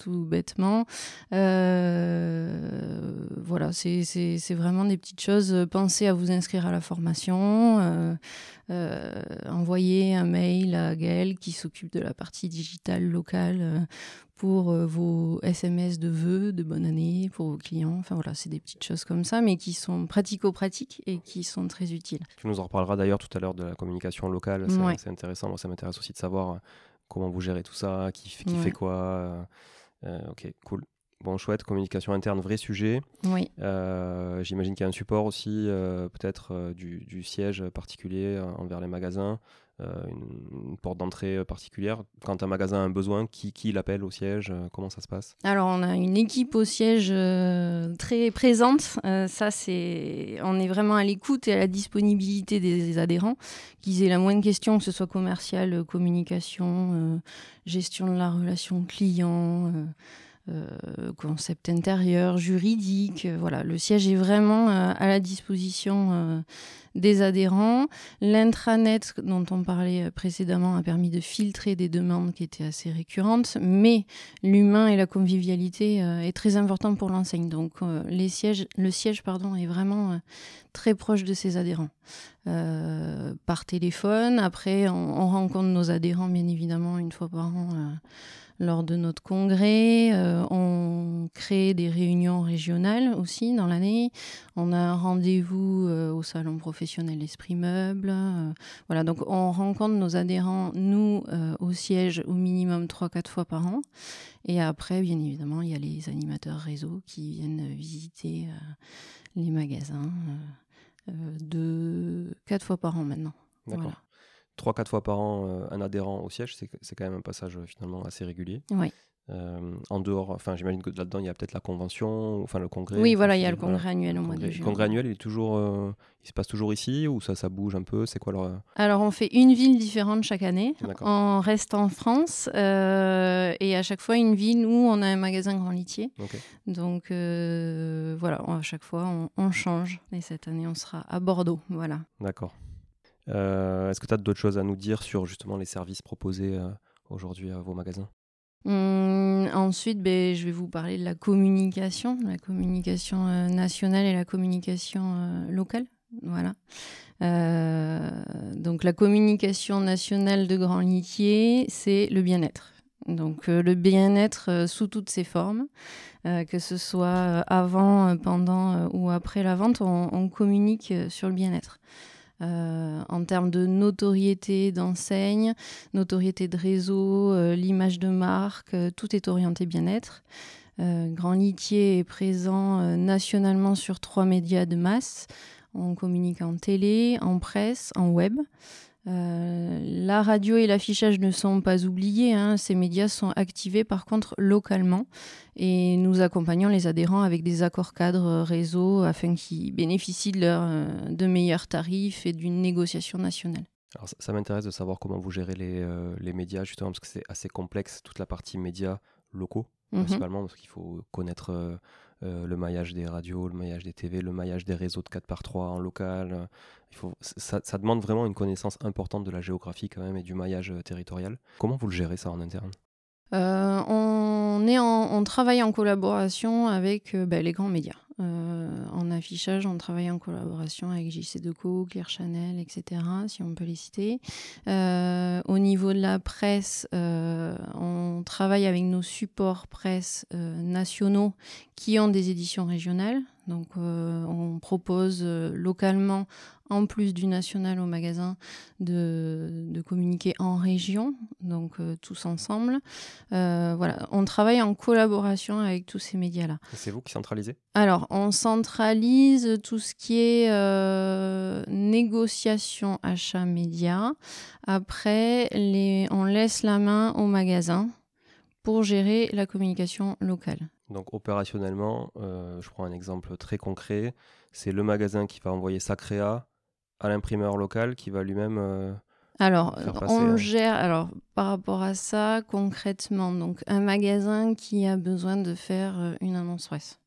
Tout 0.00 0.24
bêtement. 0.24 0.84
Euh, 1.32 3.26
voilà, 3.36 3.72
c'est 3.72 4.54
vraiment 4.54 4.84
des 4.84 4.96
petites 4.96 5.20
choses. 5.20 5.66
Pensez 5.70 6.06
à 6.06 6.14
vous 6.14 6.32
inscrire 6.32 6.66
à 6.66 6.72
la 6.72 6.80
formation. 6.80 7.78
Euh, 7.78 8.14
euh, 8.70 9.22
envoyez 9.46 10.16
un 10.16 10.24
mail 10.24 10.74
à 10.74 10.96
Gaël 10.96 11.38
qui 11.38 11.52
s'occupe 11.52 11.92
de 11.92 12.00
la 12.00 12.14
partie 12.14 12.48
digitale 12.48 13.04
locale 13.04 13.86
pour 14.36 14.74
vos 14.74 15.38
SMS 15.42 16.00
de 16.00 16.08
vœux, 16.08 16.52
de 16.52 16.64
bonne 16.64 16.84
année, 16.84 17.30
pour 17.32 17.50
vos 17.50 17.56
clients. 17.56 17.96
Enfin 18.00 18.16
voilà, 18.16 18.34
c'est 18.34 18.50
des 18.50 18.58
petites 18.58 18.82
choses 18.82 19.04
comme 19.04 19.22
ça, 19.22 19.40
mais 19.40 19.56
qui 19.56 19.72
sont 19.72 20.08
pratico-pratiques 20.08 21.00
et 21.06 21.18
qui 21.18 21.44
sont 21.44 21.68
très 21.68 21.92
utiles. 21.92 22.22
Tu 22.36 22.48
nous 22.48 22.58
en 22.58 22.64
reparleras 22.64 22.96
d'ailleurs 22.96 23.18
tout 23.18 23.28
à 23.38 23.40
l'heure 23.40 23.54
de 23.54 23.62
la 23.62 23.76
communication 23.76 24.28
locale. 24.28 24.66
C'est 24.98 25.10
intéressant. 25.10 25.48
Moi, 25.48 25.58
ça 25.58 25.68
m'intéresse 25.68 25.98
aussi 25.98 26.12
de 26.12 26.18
savoir 26.18 26.58
comment 27.14 27.30
vous 27.30 27.40
gérez 27.40 27.62
tout 27.62 27.74
ça, 27.74 28.10
qui, 28.12 28.28
qui 28.28 28.56
fait 28.56 28.72
quoi. 28.72 28.92
Euh, 28.92 29.42
euh, 30.06 30.30
ok, 30.30 30.52
cool. 30.66 30.82
Bon, 31.22 31.38
chouette, 31.38 31.62
communication 31.62 32.12
interne, 32.12 32.40
vrai 32.40 32.58
sujet. 32.58 33.00
Oui. 33.24 33.50
Euh, 33.60 34.42
j'imagine 34.42 34.74
qu'il 34.74 34.82
y 34.82 34.84
a 34.84 34.88
un 34.88 34.92
support 34.92 35.24
aussi, 35.24 35.68
peut-être 36.12 36.72
du, 36.74 37.04
du, 37.06 37.22
siège 37.22 37.64
particulier 37.70 38.38
envers 38.58 38.80
les 38.80 38.88
magasins. 38.88 39.38
Euh, 39.80 39.86
une, 40.08 40.76
porte 40.76 40.98
d'entrée 40.98 41.38
euh, 41.38 41.44
particulière 41.44 42.04
Quand 42.24 42.44
un 42.44 42.46
magasin 42.46 42.76
a 42.76 42.80
un 42.80 42.90
besoin, 42.90 43.26
qui, 43.26 43.52
qui 43.52 43.72
l'appelle 43.72 44.04
au 44.04 44.10
siège 44.12 44.52
euh, 44.52 44.68
Comment 44.72 44.88
ça 44.88 45.00
se 45.00 45.08
passe? 45.08 45.36
Alors, 45.42 45.66
on 45.66 45.82
a 45.82 45.96
une 45.96 46.16
équipe 46.16 46.54
au 46.54 46.64
siège 46.64 47.12
très 47.98 48.30
présente. 48.30 48.98
ça, 49.26 49.50
c'est, 49.50 50.38
on 50.44 50.60
est 50.60 50.68
vraiment 50.68 50.94
à 50.94 51.02
l'écoute 51.02 51.48
et 51.48 51.54
à 51.54 51.58
la 51.58 51.66
disponibilité 51.66 52.60
des, 52.60 52.98
adhérents, 52.98 53.36
qu'ils 53.82 54.04
aient 54.04 54.08
la 54.08 54.18
moindre 54.18 54.42
question, 54.42 54.78
que 54.78 54.84
ce 54.84 54.92
soit 54.92 55.08
commercial, 55.08 55.82
communication, 55.84 57.20
gestion 57.66 58.06
de 58.06 58.18
la 58.18 58.30
relation 58.30 58.84
client. 58.84 59.72
Concept 61.16 61.68
intérieur, 61.68 62.36
juridique. 62.38 63.26
voilà, 63.38 63.62
le 63.62 63.78
siège 63.78 64.08
est 64.08 64.14
vraiment 64.14 64.68
à 64.68 65.06
la 65.06 65.20
disposition 65.20 66.44
des 66.94 67.22
adhérents. 67.22 67.86
L'intranet 68.20 69.14
dont 69.22 69.44
on 69.50 69.62
parlait 69.62 70.10
précédemment 70.10 70.76
a 70.76 70.82
permis 70.82 71.10
de 71.10 71.20
filtrer 71.20 71.76
des 71.76 71.88
demandes 71.88 72.32
qui 72.34 72.44
étaient 72.44 72.64
assez 72.64 72.90
récurrentes, 72.90 73.56
mais 73.60 74.06
l'humain 74.42 74.88
et 74.88 74.96
la 74.96 75.06
convivialité 75.06 75.96
est 75.96 76.36
très 76.36 76.56
important 76.56 76.94
pour 76.94 77.10
l'enseigne. 77.10 77.48
Donc 77.48 77.72
le 77.80 78.90
siège 78.90 79.22
pardon, 79.22 79.54
est 79.54 79.66
vraiment 79.66 80.20
très 80.72 80.94
proche 80.94 81.24
de 81.24 81.34
ses 81.34 81.56
adhérents. 81.56 81.90
par 82.44 83.64
téléphone, 83.64 84.38
après 84.38 84.88
on, 84.88 85.28
rencontre 85.28 85.68
nos 85.68 85.90
adhérents 85.90 86.28
bien 86.28 86.46
évidemment 86.48 86.98
une 86.98 87.12
fois 87.12 87.28
par 87.28 87.46
an 87.46 87.96
lors 88.58 88.84
de 88.84 88.96
notre 88.96 89.22
congrès. 89.22 90.12
Euh, 90.12 90.44
on 90.50 91.28
crée 91.34 91.74
des 91.74 91.88
réunions 91.88 92.42
régionales 92.42 93.14
aussi 93.14 93.54
dans 93.54 93.66
l'année. 93.66 94.10
On 94.56 94.72
a 94.72 94.78
un 94.78 94.94
rendez-vous 94.94 95.88
euh, 95.88 96.12
au 96.12 96.22
salon 96.22 96.58
professionnel 96.58 97.22
Esprit 97.22 97.54
Meuble. 97.54 98.10
Euh, 98.10 98.52
voilà, 98.88 99.04
donc 99.04 99.18
on 99.26 99.52
rencontre 99.52 99.94
nos 99.94 100.16
adhérents, 100.16 100.72
nous, 100.74 101.24
au 101.60 101.72
siège, 101.72 102.22
au 102.26 102.34
minimum 102.34 102.86
3-4 102.86 103.28
fois 103.28 103.44
par 103.44 103.66
an. 103.66 103.80
Et 104.46 104.60
après, 104.60 105.02
bien 105.02 105.18
évidemment, 105.18 105.62
il 105.62 105.70
y 105.70 105.74
a 105.74 105.78
les 105.78 106.08
animateurs 106.08 106.58
réseau 106.58 107.02
qui 107.06 107.32
viennent 107.32 107.66
visiter 107.74 108.46
les 109.36 109.50
magasins 109.50 110.10
de 111.08 112.34
4 112.46 112.64
fois 112.64 112.76
par 112.76 112.98
an 112.98 113.04
maintenant. 113.04 113.32
D'accord. 113.66 114.03
3-4 114.58 114.88
fois 114.88 115.02
par 115.02 115.18
an 115.18 115.46
euh, 115.46 115.66
un 115.70 115.80
adhérent 115.80 116.20
au 116.20 116.30
siège, 116.30 116.56
c'est 116.56 116.94
quand 116.94 117.04
même 117.04 117.14
un 117.14 117.22
passage 117.22 117.56
euh, 117.56 117.66
finalement 117.66 118.02
assez 118.02 118.24
régulier. 118.24 118.62
Oui. 118.70 118.92
Euh, 119.30 119.72
en 119.88 120.00
dehors, 120.00 120.30
enfin, 120.32 120.54
j'imagine 120.54 120.82
que 120.82 120.90
là-dedans, 120.90 121.18
il 121.18 121.24
y 121.24 121.28
a 121.30 121.34
peut-être 121.34 121.54
la 121.54 121.60
convention, 121.60 122.42
enfin 122.42 122.58
le 122.58 122.68
congrès. 122.68 123.00
Oui, 123.00 123.14
voilà, 123.14 123.38
il 123.38 123.40
y 123.40 123.46
a 123.46 123.50
le 123.50 123.56
congrès 123.56 123.88
annuel 123.88 124.18
au 124.18 124.22
mois 124.22 124.36
de 124.36 124.50
juin. 124.50 124.58
Le 124.58 124.64
congrès 124.66 124.84
annuel, 124.84 125.06
il, 125.06 125.12
est 125.12 125.14
toujours, 125.14 125.58
il 126.22 126.28
se 126.28 126.32
passe 126.34 126.46
toujours 126.46 126.74
ici 126.74 127.08
ou 127.08 127.22
ça, 127.22 127.34
ça 127.34 127.48
bouge 127.48 127.74
un 127.74 127.84
peu? 127.84 128.04
C'est 128.04 128.18
quoi 128.18 128.34
leur... 128.34 128.60
Alors, 128.76 129.00
on 129.00 129.10
fait 129.10 129.28
une 129.32 129.54
ville 129.54 129.78
différente 129.78 130.24
chaque 130.24 130.42
année. 130.42 130.74
On 131.00 131.40
reste 131.40 131.72
en 131.72 131.88
France 131.88 132.50
et 132.52 133.76
à 133.76 133.82
chaque 133.82 134.02
fois 134.02 134.18
une 134.18 134.34
ville 134.34 134.66
où 134.66 134.72
on 134.72 135.00
a 135.00 135.06
un 135.06 135.16
magasin 135.16 135.56
Grand 135.56 135.70
Litier. 135.70 136.10
Donc, 136.66 137.06
voilà, 137.08 138.42
à 138.46 138.60
chaque 138.60 138.84
fois, 138.84 139.06
on, 139.06 139.30
on 139.42 139.50
change. 139.50 140.02
Et 140.12 140.20
cette 140.20 140.48
année, 140.48 140.66
on 140.66 140.74
sera 140.74 141.02
à 141.08 141.18
Bordeaux. 141.18 141.60
Voilà. 141.70 142.00
D'accord. 142.20 142.52
Euh, 143.30 143.90
est-ce 143.90 144.00
que 144.00 144.06
tu 144.06 144.14
as 144.14 144.18
d'autres 144.18 144.38
choses 144.38 144.58
à 144.58 144.62
nous 144.62 144.76
dire 144.76 145.02
sur 145.02 145.26
justement 145.26 145.56
les 145.56 145.64
services 145.64 146.02
proposés 146.02 146.56
euh, 146.56 146.68
aujourd'hui 147.08 147.50
à 147.50 147.58
vos 147.58 147.74
magasins? 147.74 148.08
Hum, 148.66 149.48
ensuite, 149.52 150.02
ben, 150.02 150.34
je 150.34 150.44
vais 150.44 150.52
vous 150.52 150.68
parler 150.68 150.98
de 150.98 151.04
la 151.04 151.14
communication, 151.14 152.18
la 152.24 152.38
communication 152.38 153.26
euh, 153.26 153.48
nationale 153.48 154.06
et 154.06 154.14
la 154.14 154.24
communication 154.24 155.46
locale. 155.50 155.86
Voilà. 156.22 156.54
donc 157.20 158.84
la 158.84 158.92
communication 158.92 159.80
nationale 159.80 160.46
de 160.46 160.56
Grand 160.56 160.78
Litier, 160.78 161.64
c'est 161.68 162.06
le 162.06 162.22
bien-être. 162.22 162.72
Donc 163.08 163.48
le 163.48 163.74
bien-être 163.74 164.66
sous 164.68 164.86
toutes 164.86 165.10
ses 165.10 165.24
formes, 165.24 165.66
que 166.22 166.58
ce 166.60 166.76
soit 166.76 167.40
avant, 167.48 168.16
pendant 168.16 168.88
ou 168.92 169.10
après 169.10 169.42
la 169.42 169.56
vente, 169.56 169.80
on 169.80 170.28
communique 170.28 170.94
sur 171.08 171.28
le 171.28 171.34
bien-être. 171.34 171.80
Euh, 172.42 173.02
en 173.08 173.24
termes 173.24 173.50
de 173.50 173.64
notoriété 173.64 174.72
d'enseigne, 174.72 175.54
notoriété 175.92 176.48
de 176.48 176.56
réseau, 176.56 177.32
euh, 177.32 177.54
l'image 177.54 178.00
de 178.00 178.08
marque, 178.08 178.74
euh, 178.74 178.90
tout 178.90 179.14
est 179.14 179.28
orienté 179.28 179.66
bien-être. 179.66 180.22
Grand 180.76 181.34
Litier 181.34 181.98
est 181.98 182.04
présent 182.04 182.96
nationalement 182.96 183.76
sur 183.76 184.00
trois 184.00 184.24
médias 184.24 184.66
de 184.66 184.74
masse. 184.74 185.28
On 185.72 185.94
communique 185.94 186.42
en 186.42 186.56
télé, 186.56 187.16
en 187.20 187.38
presse, 187.38 187.92
en 187.94 188.08
web. 188.08 188.40
Euh, 189.06 189.80
la 189.84 190.22
radio 190.22 190.56
et 190.56 190.66
l'affichage 190.66 191.18
ne 191.18 191.30
sont 191.30 191.60
pas 191.60 191.84
oubliés. 191.84 192.32
Hein. 192.32 192.56
Ces 192.56 192.74
médias 192.74 193.08
sont 193.08 193.30
activés 193.36 193.84
par 193.84 194.06
contre 194.06 194.34
localement 194.38 195.06
et 195.56 195.96
nous 195.98 196.20
accompagnons 196.20 196.68
les 196.68 196.86
adhérents 196.86 197.22
avec 197.22 197.42
des 197.42 197.62
accords 197.62 197.92
cadres 197.92 198.42
réseau 198.42 199.02
afin 199.02 199.34
qu'ils 199.34 199.74
bénéficient 199.74 200.32
de, 200.32 200.40
euh, 200.42 201.08
de 201.10 201.26
meilleurs 201.26 201.66
tarifs 201.66 202.24
et 202.24 202.32
d'une 202.32 202.62
négociation 202.62 203.18
nationale. 203.18 203.64
Alors 203.96 204.08
ça, 204.18 204.32
m'intéresse 204.32 204.64
de 204.64 204.70
savoir 204.70 204.98
comment 204.98 205.18
vous 205.18 205.30
gérez 205.30 205.54
les, 205.54 205.80
euh, 205.80 206.14
les 206.18 206.32
médias 206.32 206.64
justement 206.64 206.90
parce 206.90 207.00
que 207.00 207.06
c'est 207.06 207.22
assez 207.28 207.48
complexe 207.48 208.00
toute 208.02 208.18
la 208.18 208.26
partie 208.26 208.58
médias 208.58 208.98
locaux 209.32 209.66
mhm. 209.92 210.04
principalement 210.04 210.40
parce 210.40 210.56
qu'il 210.56 210.68
faut 210.68 211.02
connaître 211.12 211.50
euh, 211.50 211.76
le 212.22 212.56
maillage 212.56 212.94
des 212.94 213.06
radios, 213.06 213.48
le 213.48 213.54
maillage 213.54 213.84
des 213.84 213.92
TV, 213.92 214.20
le 214.20 214.32
maillage 214.32 214.64
des 214.64 214.74
réseaux 214.74 215.02
de 215.02 215.08
4 215.08 215.26
par 215.26 215.42
3 215.42 215.66
en 215.66 215.78
local. 215.78 216.32
Euh, 216.32 216.46
il 216.90 216.96
faut, 216.96 217.16
ça, 217.20 217.60
demande 217.78 218.00
vraiment 218.02 218.24
une 218.24 218.34
connaissance 218.34 218.78
importante 218.82 219.24
de 219.24 219.30
la 219.30 219.40
géographie 219.40 219.88
quand 219.88 220.02
même 220.02 220.16
et 220.16 220.22
du 220.22 220.34
maillage 220.34 220.70
euh, 220.70 220.80
territorial. 220.80 221.38
Comment 221.58 221.76
vous 221.76 221.88
le 221.88 221.92
gérez 221.92 222.16
ça 222.16 222.30
en 222.30 222.40
interne? 222.40 222.70
On, 223.34 224.66
est 224.66 224.78
on 224.78 225.24
travaille 225.24 225.62
en 225.62 225.72
collaboration 225.72 226.68
avec 226.68 227.16
ben, 227.16 227.44
les 227.44 227.52
grands 227.52 227.68
médias. 227.68 227.96
en 228.18 229.10
affichage, 229.10 229.66
on 229.66 229.76
travaille 229.76 230.10
en 230.10 230.18
collaboration 230.18 230.90
avec 230.90 231.10
JC 231.10 231.40
Deco, 231.40 231.86
Claire 231.90 232.08
Chanel, 232.08 232.58
etc., 232.60 233.00
si 233.26 233.42
on 233.42 233.54
peut 233.54 233.64
les 233.64 233.74
citer. 233.74 234.20
au 234.66 235.58
niveau 235.58 235.92
de 235.92 236.00
la 236.00 236.18
presse, 236.18 236.86
on 236.92 238.22
travaille 238.24 238.66
avec 238.66 238.84
nos 238.84 239.02
supports 239.02 239.66
presse 239.66 240.26
nationaux 240.32 241.32
qui 241.76 241.98
ont 241.98 242.08
des 242.08 242.30
éditions 242.30 242.66
régionales. 242.66 243.22
Donc 243.46 243.66
euh, 243.76 244.24
on 244.24 244.58
propose 244.58 245.20
euh, 245.22 245.52
localement, 245.54 246.26
en 246.70 246.86
plus 246.86 247.14
du 247.14 247.26
national 247.26 247.78
au 247.78 247.86
magasin, 247.86 248.36
de, 248.80 249.82
communiquer 249.86 250.34
en 250.38 250.56
région, 250.56 251.14
donc 251.40 251.78
euh, 251.78 251.96
tous 252.00 252.26
ensemble. 252.26 252.78
voilà, 253.30 254.08
on 254.10 254.24
travaille 254.24 254.62
en 254.62 254.74
collaboration 254.74 255.58
avec 255.58 255.86
tous 255.86 255.98
ces 255.98 256.16
médias-là. 256.16 256.58
C'est 256.72 256.90
vous 256.90 257.02
qui 257.02 257.12
centralisez? 257.12 257.56
Alors, 257.74 258.06
on 258.10 258.30
centralise 258.30 259.58
tout 259.62 259.78
ce 259.78 259.94
qui 259.94 260.18
est 260.18 260.48
négociation 261.68 262.98
achat 263.02 263.44
média. 263.44 264.12
Après, 264.66 265.48
les, 265.52 266.06
on 266.10 266.24
laisse 266.24 266.62
la 266.62 266.78
main 266.78 267.12
au 267.12 267.26
magasin 267.26 267.90
pour 268.62 268.82
gérer 268.82 269.28
la 269.32 269.46
communication 269.46 270.16
locale. 270.20 270.70
Donc 270.90 271.14
opérationnellement, 271.14 272.10
euh, 272.16 272.60
je 272.60 272.70
prends 272.70 272.84
un 272.84 272.92
exemple 272.92 273.36
très 273.36 273.58
concret, 273.58 274.14
c'est 274.52 274.72
le 274.72 274.82
magasin 274.82 275.26
qui 275.26 275.40
va 275.40 275.52
envoyer 275.52 275.80
sa 275.80 275.96
créa 275.96 276.46
à 277.00 277.08
l'imprimeur 277.08 277.56
local 277.56 277.94
qui 277.94 278.10
va 278.10 278.22
lui-même... 278.22 278.58
Euh, 278.58 278.92
alors, 279.40 279.76
on 280.02 280.36
gère, 280.36 280.74
alors 280.74 281.08
par 281.34 281.46
rapport 281.46 281.82
à 281.82 281.94
ça, 281.94 282.40
concrètement, 282.46 283.32
donc 283.32 283.64
un 283.66 283.80
magasin 283.80 284.54
qui 284.54 284.86
a 284.86 284.96
besoin 284.96 285.36
de 285.36 285.54
faire 285.56 285.98
euh, 285.98 286.14
une 286.20 286.36
annonce 286.36 286.68
presse. 286.68 287.00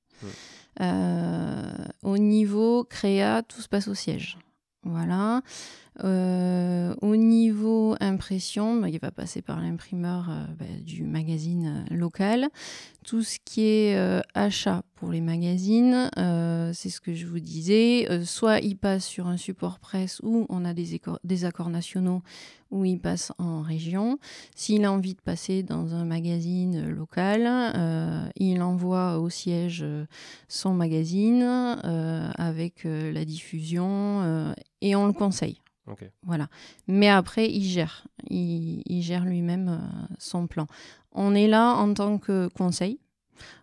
au 2.04 2.18
niveau 2.18 2.84
créa, 2.84 3.44
tout 3.44 3.62
se 3.62 3.70
passe 3.70 3.88
au 3.88 3.94
siège. 3.94 4.38
Voilà. 4.84 5.42
Euh, 6.04 6.94
au 7.02 7.16
niveau 7.16 7.96
impression, 8.00 8.80
bah, 8.80 8.90
il 8.90 9.00
va 9.00 9.12
passer 9.12 9.42
par 9.42 9.60
l'imprimeur 9.60 10.30
euh, 10.30 10.46
bah, 10.60 10.66
du 10.82 11.04
magazine 11.04 11.86
euh, 11.92 11.96
local. 11.96 12.50
Tout 13.04 13.24
ce 13.24 13.38
qui 13.44 13.62
est 13.62 13.98
achat 14.34 14.84
pour 14.96 15.14
les 15.14 15.22
magazines, 15.22 16.10
c'est 16.74 16.90
ce 16.90 17.00
que 17.00 17.14
je 17.14 17.26
vous 17.26 17.40
disais. 17.40 18.06
soit 18.26 18.60
il 18.60 18.76
passe 18.76 19.06
sur 19.06 19.28
un 19.28 19.38
support 19.38 19.80
presse 19.80 20.20
où 20.24 20.46
on 20.50 20.66
a 20.66 20.74
des, 20.74 21.46
accords 21.46 21.70
nationaux, 21.70 22.22
où 22.70 22.84
il 22.84 23.00
passe 23.00 23.32
en 23.38 23.62
région. 23.62 24.20
S'il 24.58 24.84
a 24.84 24.92
envie 24.92 25.14
de 25.14 25.22
passer 25.22 25.64
dans 25.64 25.96
un 25.96 26.04
magazine 26.04 26.90
local, 26.90 28.30
il 28.36 28.62
envoie 28.62 29.20
au 29.20 29.30
siège 29.30 29.86
son 30.50 30.74
magazine 30.74 31.44
avec 31.44 32.84
la 32.84 33.24
diffusion 33.24 34.54
et 34.82 34.98
on 34.98 35.08
le 35.08 35.14
conseille. 35.14 35.62
Voilà. 36.24 36.50
Mais 36.88 37.10
après, 37.10 37.50
il 37.50 37.64
gère. 37.64 38.08
Il, 38.30 39.02
gère 39.02 39.26
lui-même 39.26 39.70
euh, 39.70 40.16
son 40.20 40.48
plan. 40.48 40.68
On 41.12 41.34
est 41.34 41.48
là 41.48 41.74
en 41.74 41.94
tant 41.94 42.18
que 42.18 42.48
conseil. 42.50 43.00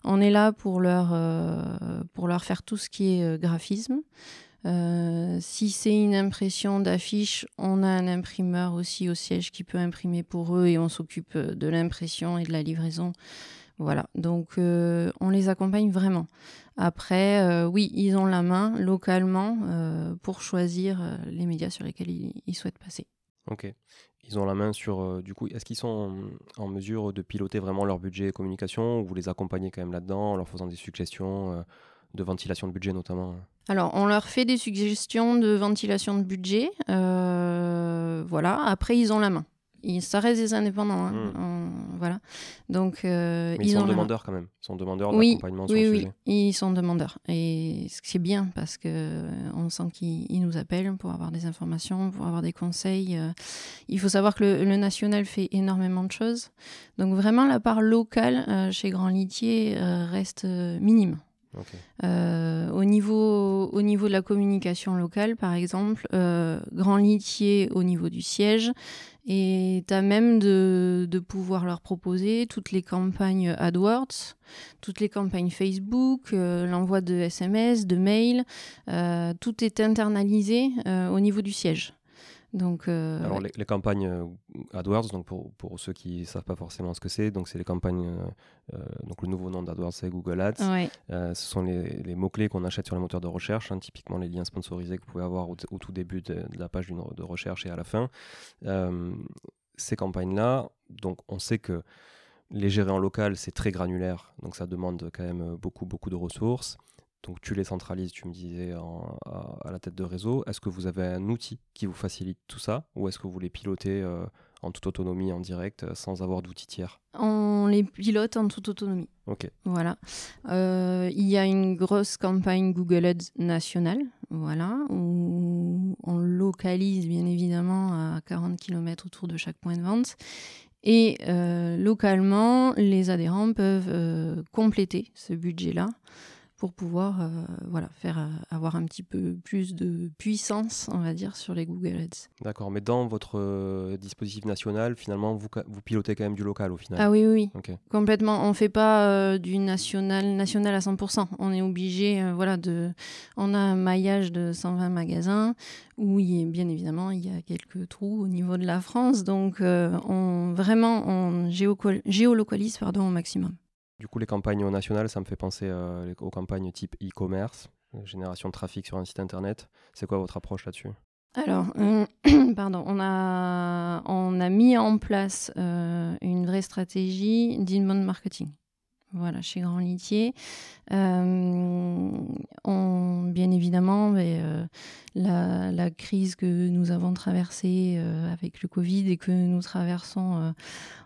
On 0.05 0.21
est 0.21 0.31
là 0.31 0.53
pour 0.53 0.81
leur, 0.81 1.11
euh, 1.13 2.03
pour 2.13 2.29
leur 2.29 2.45
faire 2.45 2.63
tout 2.63 2.77
ce 2.77 2.89
qui 2.89 3.19
est 3.19 3.25
euh, 3.25 3.39
graphisme. 3.39 4.01
si 5.41 5.71
c'est 5.71 5.97
une 5.97 6.15
impression 6.15 6.81
d'affiche, 6.81 7.47
on 7.59 7.83
a 7.83 7.89
un 7.89 8.07
imprimeur 8.07 8.75
aussi 8.75 9.11
au 9.11 9.15
siège 9.15 9.51
qui 9.51 9.65
peut 9.65 9.79
imprimer 9.79 10.23
pour 10.23 10.57
eux 10.57 10.67
et 10.67 10.79
on 10.79 10.89
s'occupe 10.89 11.37
de 11.37 11.69
l'impression 11.69 12.39
et 12.39 12.45
de 12.45 12.53
la 12.53 12.63
livraison. 12.63 13.13
Voilà, 13.79 14.07
donc 14.15 14.55
on 14.57 15.31
les 15.31 15.49
accompagne 15.49 15.91
vraiment. 15.91 16.27
Après, 16.77 17.41
euh, 17.41 17.67
oui, 17.67 17.91
ils 17.95 18.17
ont 18.17 18.27
la 18.27 18.43
main 18.43 18.77
localement 18.79 19.59
euh, 19.65 20.15
pour 20.23 20.43
choisir 20.43 21.01
euh, 21.01 21.17
les 21.27 21.47
médias 21.47 21.71
sur 21.71 21.85
lesquels 21.85 22.11
ils, 22.11 22.55
souhaitent 22.55 22.79
passer. 22.79 23.07
Ok. 23.49 23.73
Ils 24.27 24.39
ont 24.39 24.45
la 24.45 24.55
main 24.55 24.73
sur. 24.73 25.23
du 25.23 25.35
coup, 25.35 25.47
est-ce 25.49 25.65
qu'ils 25.65 25.77
sont 25.77 26.31
en, 26.57 26.67
mesure 26.67 27.13
de 27.13 27.21
piloter 27.21 27.59
vraiment 27.59 27.85
leur 27.85 27.99
budget 27.99 28.33
communication 28.33 29.01
ou 29.01 29.05
vous 29.05 29.15
les 29.15 29.29
accompagnez 29.29 29.71
quand 29.71 29.83
même 29.83 29.93
là-dedans 29.93 30.33
en 30.33 30.37
leur 30.37 30.49
faisant 30.49 30.67
des 30.67 30.77
suggestions 30.77 31.63
de 32.15 32.23
ventilation 32.23 32.67
de 32.67 32.73
budget 32.73 32.93
notamment 32.93 33.37
alors, 33.67 33.93
on 33.95 34.05
leur 34.05 34.25
fait 34.25 34.45
des 34.45 34.59
suggestions 34.59 35.37
de 35.37 35.49
ventilation 35.55 36.19
de 36.19 36.23
budget. 36.23 36.71
voilà. 36.87 38.63
Après, 38.67 38.99
ils 38.99 39.11
ont 39.11 39.19
la 39.19 39.31
main 39.31 39.47
ça 40.01 40.21
reste 40.21 40.41
des 40.41 40.55
indépendants. 40.55 41.07
Hein. 41.07 41.33
Hmm. 41.35 41.97
voilà. 41.99 42.21
Donc, 42.69 43.05
euh, 43.05 43.57
ils, 43.61 43.73
sont 43.73 43.87
demandeurs 43.87 44.23
quand 44.25 44.33
même. 44.33 44.49
Ils 44.63 44.67
sont 44.67 44.77
demandeurs 44.77 45.15
oui, 45.15 45.35
d'accompagnement 45.35 45.67
oui, 45.69 45.89
oui, 45.89 46.09
ils 46.27 46.53
sont 46.53 46.73
demandeurs. 46.73 47.19
Et 47.29 47.87
c'est 47.89 48.19
bien 48.19 48.49
parce 48.55 48.77
que 48.77 48.89
euh, 48.89 49.31
on 49.55 49.69
sent 49.71 49.91
qu'ils 49.93 50.41
nous 50.41 50.57
appellent 50.57 50.97
pour 50.97 51.11
avoir 51.11 51.31
des 51.31 51.47
informations, 51.47 52.11
pour 52.11 52.27
avoir 52.27 52.43
des 52.43 52.53
conseils. 52.53 53.17
Euh. 53.19 53.31
Il 53.89 54.01
faut 54.01 54.09
savoir 54.09 54.35
que 54.35 54.45
le, 54.45 54.77
national 54.77 55.25
fait 55.25 55.49
énormément 55.53 56.05
de 56.05 56.13
choses. 56.13 56.51
Donc 56.99 57.15
vraiment, 57.15 57.47
la 57.47 57.61
part 57.61 57.81
locale 57.81 58.73
chez 58.73 58.91
Grand 58.91 59.09
Litier 59.09 59.77
reste 59.79 60.45
minime. 60.45 61.19
Au, 62.03 62.85
niveau, 62.85 63.67
au 63.67 63.83
niveau 63.83 64.09
de 64.09 64.13
la 64.13 64.23
communication 64.23 64.95
locale, 64.95 65.37
par 65.37 65.55
exemple, 65.55 66.07
Grand 66.13 66.97
Litier 66.97 67.69
au 67.73 67.83
niveau 67.83 68.09
du 68.09 68.23
siège, 68.23 68.73
et 69.27 69.85
as 69.91 70.03
même 70.03 70.39
de, 70.39 71.07
de, 71.11 71.19
pouvoir 71.19 71.65
leur 71.65 71.81
proposer 71.81 72.47
toutes 72.47 72.73
les 72.73 72.83
campagnes 72.83 73.55
AdWords, 73.59 74.37
toutes 74.81 75.01
les 75.01 75.09
campagnes 75.09 75.51
Facebook, 75.51 76.33
euh, 76.33 76.67
l'envoi 76.67 77.01
de 77.01 77.15
SMS, 77.15 77.87
de 77.87 77.97
mails. 77.97 78.45
Euh, 78.89 79.33
tout 79.41 79.65
est 79.65 79.81
internalisé 79.81 80.71
euh, 80.87 81.09
au 81.09 81.21
niveau 81.21 81.41
du 81.41 81.53
siège. 81.53 81.95
Donc, 82.55 82.87
euh, 82.87 83.23
Alors, 83.25 83.41
les, 83.41 83.65
campagnes 83.65 84.07
euh, 84.07 84.25
AdWords, 84.73 85.09
donc 85.09 85.27
pour, 85.27 85.53
pour 85.55 85.81
ceux 85.81 85.93
qui 85.93 86.21
ne 86.21 86.25
savent 86.25 86.45
pas 86.45 86.55
forcément 86.55 86.95
ce 86.95 87.01
que 87.01 87.09
c'est, 87.09 87.33
donc 87.33 87.49
c'est 87.49 87.59
les 87.59 87.65
campagnes, 87.65 88.17
euh, 88.73 88.79
donc 89.03 89.23
le 89.23 89.29
nouveau 89.29 89.51
nom 89.51 89.65
d'AdWords, 89.65 89.93
c'est 89.93 90.09
Google 90.09 90.41
Ads. 90.41 90.85
ce 91.09 91.35
sont 91.35 91.63
les, 91.63 91.83
les 92.05 92.15
mots-clés 92.15 92.49
qu'on 92.49 92.63
achète 92.63 92.87
sur 92.87 92.95
les 92.95 93.03
moteurs 93.03 93.21
de 93.21 93.27
recherche, 93.27 93.73
hein, 93.73 93.81
typiquement 93.81 94.19
les 94.19 94.29
liens 94.29 94.45
sponsorisés 94.45 94.99
que 94.99 95.05
vous 95.05 95.11
pouvez 95.11 95.25
avoir 95.25 95.51
au, 95.51 95.57
tout 95.57 95.93
début 95.93 96.23
de, 96.23 96.45
la 96.57 96.69
page 96.69 96.87
de 96.87 97.23
recherche 97.25 97.67
et 97.67 97.71
à 97.71 97.77
la 97.77 97.85
fin. 97.85 98.09
ces 99.77 99.97
campagnes-là, 99.97 100.71
donc 100.91 101.19
on 101.27 101.41
sait 101.41 101.59
que 101.59 101.83
les 102.53 102.71
gérer 102.71 102.93
en 102.93 102.99
local, 102.99 103.37
c'est 103.37 103.51
très 103.51 103.73
granulaire, 103.73 104.33
donc 104.45 104.55
ça 104.55 104.67
demande 104.67 105.11
quand 105.13 105.25
même 105.25 105.57
beaucoup, 105.57 105.87
beaucoup 105.87 106.09
de 106.09 106.15
ressources. 106.15 106.79
Donc 107.25 107.41
tu 107.41 107.55
les 107.55 107.65
centralises, 107.65 108.13
tu 108.13 108.29
me 108.29 108.33
disais, 108.33 108.73
à, 108.73 109.71
la 109.71 109.79
tête 109.79 109.95
de 109.95 110.05
réseau. 110.05 110.45
Est-ce 110.47 110.61
que 110.61 110.69
vous 110.69 110.87
avez 110.87 111.03
un 111.07 111.29
outil 111.31 111.59
qui 111.73 111.87
vous 111.87 111.95
facilite 111.95 112.39
tout 112.49 112.59
ça 112.59 112.87
ou 112.95 113.09
est-ce 113.09 113.19
que 113.19 113.27
vous 113.27 113.39
les 113.41 113.49
pilotez 113.49 114.03
euh, 114.03 114.25
en 114.61 114.71
toute 114.71 114.87
autonomie, 114.87 115.33
en 115.33 115.41
direct, 115.41 115.85
euh, 115.85 115.95
sans 115.95 116.23
avoir 116.23 116.43
d'outils 116.43 116.67
tiers? 116.67 117.01
On 117.15 117.67
les 117.67 117.83
pilote 117.83 118.37
en 118.37 118.47
toute 118.49 118.69
autonomie. 118.69 119.09
Ok. 119.27 119.51
Voilà. 119.65 119.97
Euh, 120.51 121.11
il 121.15 121.27
y 121.27 121.39
a 121.39 121.47
une 121.47 121.77
grosse 121.77 122.19
campagne 122.19 122.75
Google 122.75 123.07
Ads 123.07 123.33
nationale, 123.39 124.03
voilà, 124.29 124.79
où 124.91 125.97
on 126.03 126.19
localise 126.19 127.09
bien 127.09 127.25
évidemment 127.25 127.95
à 127.95 128.21
40 128.27 128.61
km 128.61 129.07
autour 129.07 129.29
de 129.29 129.39
chaque 129.39 129.57
point 129.57 129.79
de 129.79 129.83
vente. 129.83 130.17
Et 130.87 131.17
localement, 131.79 132.75
les 132.75 133.09
adhérents 133.09 133.55
peuvent 133.55 134.45
compléter 134.53 135.11
ce 135.15 135.33
budget-là 135.33 135.89
pour 136.65 136.73
pouvoir 136.73 137.21
euh, 137.21 137.29
voilà, 137.69 137.91
faire 137.93 138.19
euh, 138.19 138.27
avoir 138.49 138.75
un 138.75 138.87
petit 138.87 139.03
peu 139.03 139.37
plus 139.45 139.75
de 139.75 140.11
puissance, 140.17 140.89
on 140.91 140.97
va 140.97 141.13
dire, 141.13 141.37
sur 141.37 141.53
les 141.53 141.67
Google 141.67 141.97
Ads. 141.97 142.31
D'accord, 142.41 142.71
mais 142.71 142.81
dans 142.81 143.07
votre 143.07 143.39
euh, 143.39 143.99
dispositif 143.99 144.47
national, 144.47 144.97
finalement, 144.97 145.35
vous, 145.35 145.49
vous 145.67 145.83
pilotez 145.83 146.15
quand 146.15 146.25
même 146.25 146.35
du 146.35 146.43
local 146.43 146.73
au 146.73 146.79
final 146.79 146.99
Ah 147.03 147.11
oui, 147.11 147.27
oui, 147.27 147.51
complètement. 147.91 148.45
On 148.45 148.49
ne 148.49 148.55
fait 148.55 148.71
pas 148.71 149.37
du 149.37 149.59
national, 149.59 150.25
national 150.37 150.75
à 150.75 150.79
100%. 150.79 151.27
On 151.39 151.53
est 151.53 151.61
obligé, 151.61 152.33
voilà, 152.33 152.57
de... 152.57 152.95
On 153.37 153.53
a 153.53 153.59
un 153.59 153.77
maillage 153.77 154.33
de 154.33 154.53
120 154.55 154.89
magasins 154.89 155.55
où, 155.99 156.19
il 156.19 156.51
bien 156.51 156.71
évidemment, 156.71 157.11
il 157.11 157.27
y 157.27 157.29
a 157.29 157.43
quelques 157.43 157.91
trous 157.91 158.23
au 158.23 158.29
niveau 158.29 158.57
de 158.57 158.65
la 158.65 158.81
France. 158.81 159.23
Donc, 159.23 159.57
on, 159.61 160.55
vraiment, 160.57 161.07
on 161.07 161.51
géolocalise 161.51 162.79
pardon, 162.79 163.09
au 163.09 163.11
maximum. 163.11 163.55
Du 163.99 164.09
coup, 164.09 164.19
les 164.19 164.27
campagnes 164.27 164.69
nationales, 164.69 165.09
ça 165.09 165.21
me 165.21 165.25
fait 165.25 165.37
penser 165.37 165.67
euh, 165.69 166.15
aux 166.21 166.31
campagnes 166.31 166.73
type 166.73 166.97
e-commerce, 167.03 167.71
euh, 167.95 168.05
génération 168.05 168.49
de 168.49 168.53
trafic 168.53 168.87
sur 168.87 168.97
un 168.97 169.05
site 169.05 169.21
internet. 169.21 169.69
C'est 169.93 170.07
quoi 170.07 170.19
votre 170.19 170.37
approche 170.37 170.67
là-dessus? 170.67 170.91
Alors, 171.35 171.67
pardon, 172.57 172.85
on 172.87 173.01
a, 173.01 174.03
on 174.07 174.41
a 174.41 174.49
mis 174.49 174.77
en 174.77 174.99
place 174.99 175.53
euh, 175.57 176.15
une 176.21 176.47
vraie 176.47 176.63
stratégie 176.63 177.59
d'inbound 177.59 178.05
marketing. 178.05 178.53
Chez 179.43 179.61
Grand 179.61 179.79
Litier. 179.79 180.35
on, 180.91 182.11
bien 183.27 183.51
évidemment, 183.51 184.11
mais, 184.11 184.41
la, 185.15 185.91
crise 185.91 186.35
que 186.35 186.69
nous 186.69 186.91
avons 186.91 187.15
traversée 187.15 188.01
avec 188.33 188.63
le 188.63 188.69
Covid 188.69 189.11
et 189.11 189.17
que 189.17 189.33
nous 189.33 189.63
traversons 189.63 190.55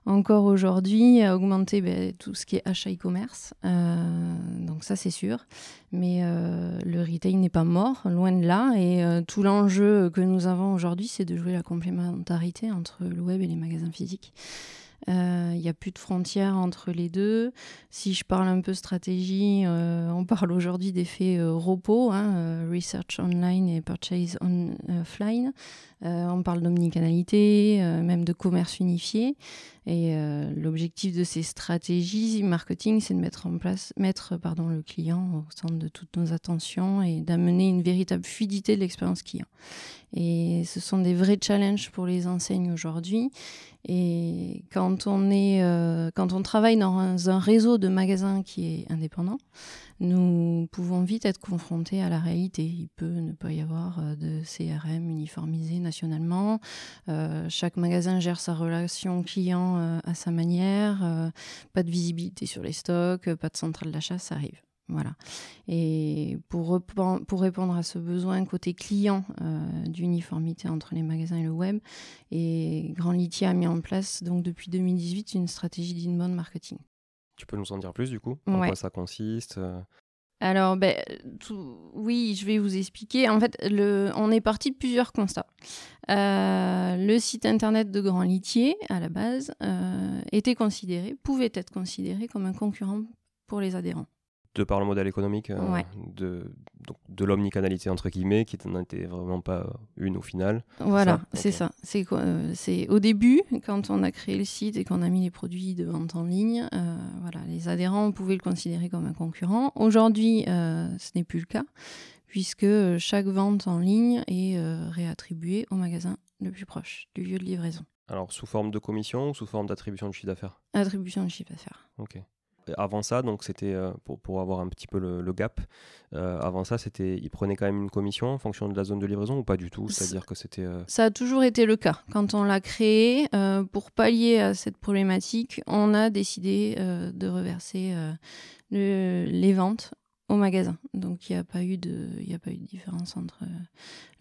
encore 0.09 0.45
aujourd'hui 0.45 1.23
a 1.23 1.37
augmenté 1.37 1.83
ben, 1.83 2.13
tout 2.15 2.35
ce 2.35 2.47
qui 2.47 2.57
est 2.57 2.67
achat 2.67 2.91
e-commerce. 2.91 3.53
Euh, 3.65 4.37
donc 4.61 4.83
ça, 4.83 4.97
c'est 4.97 5.11
sûr. 5.11 5.47
Mais 5.93 6.21
euh, 6.23 6.79
le 6.85 7.03
retail 7.03 7.37
n'est 7.37 7.51
pas 7.51 7.65
mort, 7.65 8.03
loin 8.07 8.33
de 8.33 8.47
là. 8.47 8.73
Et 8.77 9.05
euh, 9.05 9.21
tout 9.21 9.43
l'enjeu 9.43 10.11
que 10.11 10.23
nous 10.23 10.47
avons 10.47 10.73
aujourd'hui, 10.73 11.09
c'est 11.09 11.27
de 11.27 11.37
jouer 11.37 11.53
la 11.53 11.63
complémentarité 11.63 12.73
entre 12.73 13.05
le 13.05 13.21
web 13.21 13.43
et 13.43 13.47
les 13.47 13.57
magasins 13.57 13.93
physiques. 13.93 14.33
Il 15.07 15.63
n'y 15.63 15.69
a 15.69 15.75
plus 15.75 15.91
de 15.91 15.99
frontières 15.99 16.57
entre 16.57 16.91
les 16.93 17.09
deux. 17.09 17.53
Si 17.91 18.15
je 18.15 18.25
parle 18.25 18.49
un 18.49 18.61
peu 18.61 18.75
stratégie, 18.75 19.65
on 19.67 20.25
parle 20.25 20.53
aujourd'hui 20.53 20.93
d'effet 20.93 21.39
ROPO, 21.43 22.11
hein, 22.13 22.69
Research 22.71 23.19
Online 23.19 23.69
et 23.69 23.81
Purchase 23.81 24.39
Offline. 25.01 25.53
on 26.03 26.43
parle 26.43 26.61
d'omnicanalité, 26.61 27.81
même 27.81 28.25
de 28.25 28.33
commerce 28.33 28.81
unifié. 28.81 29.37
Et 29.89 30.15
euh, 30.15 30.53
l'objectif 30.55 31.17
de 31.17 31.25
ces 31.25 31.43
stratégies 31.43 32.43
marketing, 32.43 33.01
c'est 33.01 33.15
de 33.15 33.19
mettre 33.19 33.47
en 33.47 33.57
place, 33.57 33.95
mettre 33.97 34.37
pardon, 34.37 34.69
le 34.69 34.83
client 34.83 35.47
au 35.49 35.51
centre 35.51 35.79
de 35.79 35.89
toutes 35.89 36.15
nos 36.19 36.35
attentions 36.35 37.01
et 37.01 37.23
d'amener 37.23 37.71
une 37.71 37.81
véritable 37.81 38.23
fluidité 38.23 38.77
de 38.77 38.81
l'expérience 38.81 39.23
client. 39.23 39.47
Et 40.15 40.63
ce 40.67 40.79
sont 40.79 40.99
des 40.99 41.15
vrais 41.15 41.39
challenges 41.43 41.91
pour 41.91 42.05
les 42.05 42.27
enseignes 42.27 42.71
aujourd'hui. 42.71 43.31
Et 43.89 44.63
quand 44.71 45.07
on, 45.07 45.31
est, 45.31 45.63
euh, 45.63 46.11
quand 46.15 46.35
on 46.35 46.43
travaille 46.43 46.77
dans 46.77 47.31
un, 47.31 47.39
réseau 47.39 47.79
de 47.79 47.89
magasins 47.89 48.43
qui 48.43 48.67
est 48.67 48.93
indépendant, 48.93 49.39
nous 50.01 50.69
pouvons 50.73 51.03
vite 51.03 51.25
être 51.25 51.39
confrontés 51.39 52.03
à 52.03 52.09
la 52.09 52.19
réalité. 52.19 52.65
Il 52.65 52.89
peut 52.97 53.07
ne 53.07 53.33
pas 53.33 53.53
y 53.53 53.61
avoir 53.61 53.99
euh, 53.99 54.17
de 54.17 54.43
CRM 54.45 55.09
uniformisé 55.09 55.79
nationalement. 55.79 56.61
Euh, 57.09 57.47
chaque 57.49 57.77
magasin 57.77 58.21
gère 58.21 58.41
sa 58.41 58.55
relation 58.55 59.23
client 59.23 59.99
à 60.05 60.15
sa 60.15 60.31
manière. 60.31 61.33
pas 61.73 61.83
de 61.83 61.91
visibilité 61.91 62.47
sur 62.47 62.63
les 62.63 62.73
stocks, 62.73 63.33
pas 63.35 63.49
de 63.49 63.57
centrale 63.57 63.93
d'achat, 63.93 64.19
ça 64.19 64.35
arrive. 64.35 64.61
Voilà. 64.89 65.15
Et 65.69 66.39
pour, 66.49 66.81
répondre 67.33 67.77
à 67.77 67.83
ce 67.83 67.99
besoin 67.99 68.43
côté 68.47 68.73
client 68.73 69.25
euh, 69.43 69.87
d'uniformité 69.87 70.69
entre 70.69 70.95
les 70.95 71.03
magasins 71.03 71.37
et 71.37 71.43
le 71.43 71.51
web, 71.51 71.79
et 72.31 72.95
Grand 72.97 73.13
Litier 73.13 73.47
a 73.47 73.53
mis 73.53 73.67
en 73.67 73.81
place 73.81 74.23
donc 74.23 74.43
depuis 74.43 74.71
2018 74.71 75.35
une 75.35 75.47
stratégie 75.47 75.95
d'inbound 75.95 76.35
marketing. 76.35 76.79
Tu 77.39 77.47
peux 77.47 77.57
nous 77.57 77.73
en 77.73 77.79
dire 77.79 77.93
plus 77.93 78.11
du 78.11 78.21
coup? 78.21 78.39
En 78.47 78.59
quoi 78.59 78.75
ça 78.75 78.91
consiste 78.91 79.59
euh? 79.59 79.81
alors, 80.41 80.77
ben, 80.77 80.95
oui, 81.95 82.37
je 82.39 82.47
vais 82.47 82.59
vous 82.59 82.77
expliquer. 82.77 83.29
En 83.29 83.41
fait, 83.41 83.57
le, 83.69 84.13
on 84.15 84.31
est 84.31 84.41
parti 84.41 84.71
de 84.71 84.77
plusieurs 84.77 85.13
constats. 85.13 85.49
Euh, 86.11 86.95
le 86.97 87.19
site 87.19 87.45
internet 87.45 87.91
de 87.91 88.01
Grand 88.01 88.23
Litier, 88.23 88.77
à 88.89 89.01
la 89.01 89.09
base, 89.09 89.53
était 90.31 90.55
considéré, 90.55 91.17
pouvait 91.25 91.51
être 91.55 91.73
considéré 91.73 92.29
comme 92.29 92.47
un 92.47 92.53
concurrent 92.53 93.03
pour 93.49 93.61
les 93.61 93.75
adhérents 93.75 94.07
de 94.55 94.65
par 94.65 94.81
le 94.81 94.87
modèle 94.87 95.07
économique 95.07 95.51
euh, 95.51 95.83
de, 96.15 96.53
de 97.09 97.25
l'omnicanalité 97.25 97.91
entre 97.91 98.09
guillemets, 98.09 98.45
qui 98.45 98.59
n'était 98.67 99.05
vraiment 99.05 99.41
pas 99.41 99.67
une 99.97 100.17
au 100.17 100.23
final. 100.23 100.65
Voilà, 100.81 101.21
c'est 101.33 101.53
ça. 101.53 101.71
C'est 101.83 102.07
euh, 102.13 102.53
c'est 102.55 102.89
au 102.89 102.99
début, 102.99 103.43
quand 103.65 103.91
on 103.91 104.03
a 104.03 104.11
créé 104.11 104.37
le 104.37 104.45
site 104.45 104.77
et 104.77 104.85
qu'on 104.85 105.03
a 105.03 105.09
mis 105.09 105.23
les 105.23 105.31
produits 105.31 105.75
de 105.75 105.85
vente 105.85 106.17
en 106.17 106.25
ligne, 106.25 106.69
euh, 106.75 106.97
voilà, 107.21 107.41
les 107.47 107.69
adhérents 107.69 108.11
pouvaient 108.13 108.35
le 108.35 108.41
considérer 108.41 108.89
comme 108.89 109.07
un 109.07 109.13
concurrent. 109.13 109.73
Aujourd'hui, 109.75 110.45
ce 110.47 111.11
n'est 111.15 111.25
plus 111.25 111.41
le 111.41 111.47
cas, 111.47 111.65
puisque 112.27 112.67
chaque 112.99 113.27
vente 113.27 113.69
en 113.69 113.79
ligne 113.79 114.23
est 114.27 114.59
réattribuée 114.91 115.67
au 115.71 115.77
magasin 115.77 116.17
le 116.41 116.51
plus 116.51 116.67
proche 116.67 117.09
du 117.15 117.23
lieu 117.23 117.39
de 117.39 117.45
livraison. 117.45 117.85
Alors, 118.09 118.33
sous 118.33 118.47
forme 118.47 118.71
de 118.71 118.79
commission 118.79 119.31
ou 119.31 119.35
sous 119.35 119.47
forme 119.47 119.67
d'attribution 119.67 120.09
de 120.09 120.15
chiffre 120.15 120.29
d'affaires? 120.29 120.61
Attribution 120.73 121.25
de 121.25 121.29
chiffre 121.29 121.51
d'affaires. 121.51 121.91
Ok 121.99 122.19
avant 122.77 123.03
ça, 123.03 123.23
donc 123.23 123.45
c'était 123.45 123.73
euh, 123.73 123.93
pour, 124.05 124.19
pour, 124.21 124.41
avoir 124.41 124.61
un 124.61 124.69
petit 124.69 124.87
peu 124.87 124.99
le, 124.99 125.33
gap. 125.33 125.61
Euh, 126.15 126.41
avant 126.41 126.65
ça, 126.65 126.79
c'était, 126.79 127.17
ils 127.17 127.31
prenaient 127.31 127.57
quand 127.57 127.67
même 127.67 127.83
une 127.83 127.91
commission 127.91 128.29
en 128.29 128.39
fonction 128.39 128.69
de 128.69 128.77
la 128.77 128.85
zone 128.85 128.99
de 128.99 129.07
livraison 129.07 129.39
ou 129.39 129.45
pas 129.45 129.57
du 129.57 129.71
tout? 129.71 129.89
C'est-à-dire 129.89 130.27
que 130.27 130.35
c'était. 130.35 130.65
Euh, 130.65 130.83
ça 130.87 131.05
a 131.05 131.11
toujours 131.11 131.45
été 131.45 131.67
le 131.67 131.77
cas. 131.77 132.01
Quand 132.11 132.35
on 132.35 132.45
l'a 132.45 132.61
créé, 132.61 133.29
pour 133.73 133.91
pallier 133.91 134.41
à 134.41 134.55
cette 134.55 134.77
problématique, 134.77 135.61
on 135.67 135.95
a 135.95 136.11
décidé 136.11 136.77
de 136.79 137.29
reverser 137.29 137.95
les 138.71 139.53
ventes 139.53 139.93
au 140.29 140.37
magasin. 140.37 140.77
Donc 140.95 141.29
il 141.29 141.35
n'y 141.35 141.39
a, 141.39 141.45
pas 141.45 141.63
eu 141.63 141.79
de, 141.79 142.09
a 142.35 142.39
pas 142.39 142.51
eu 142.51 142.57
de 142.57 142.67
différence 142.67 143.17
entre 143.17 143.41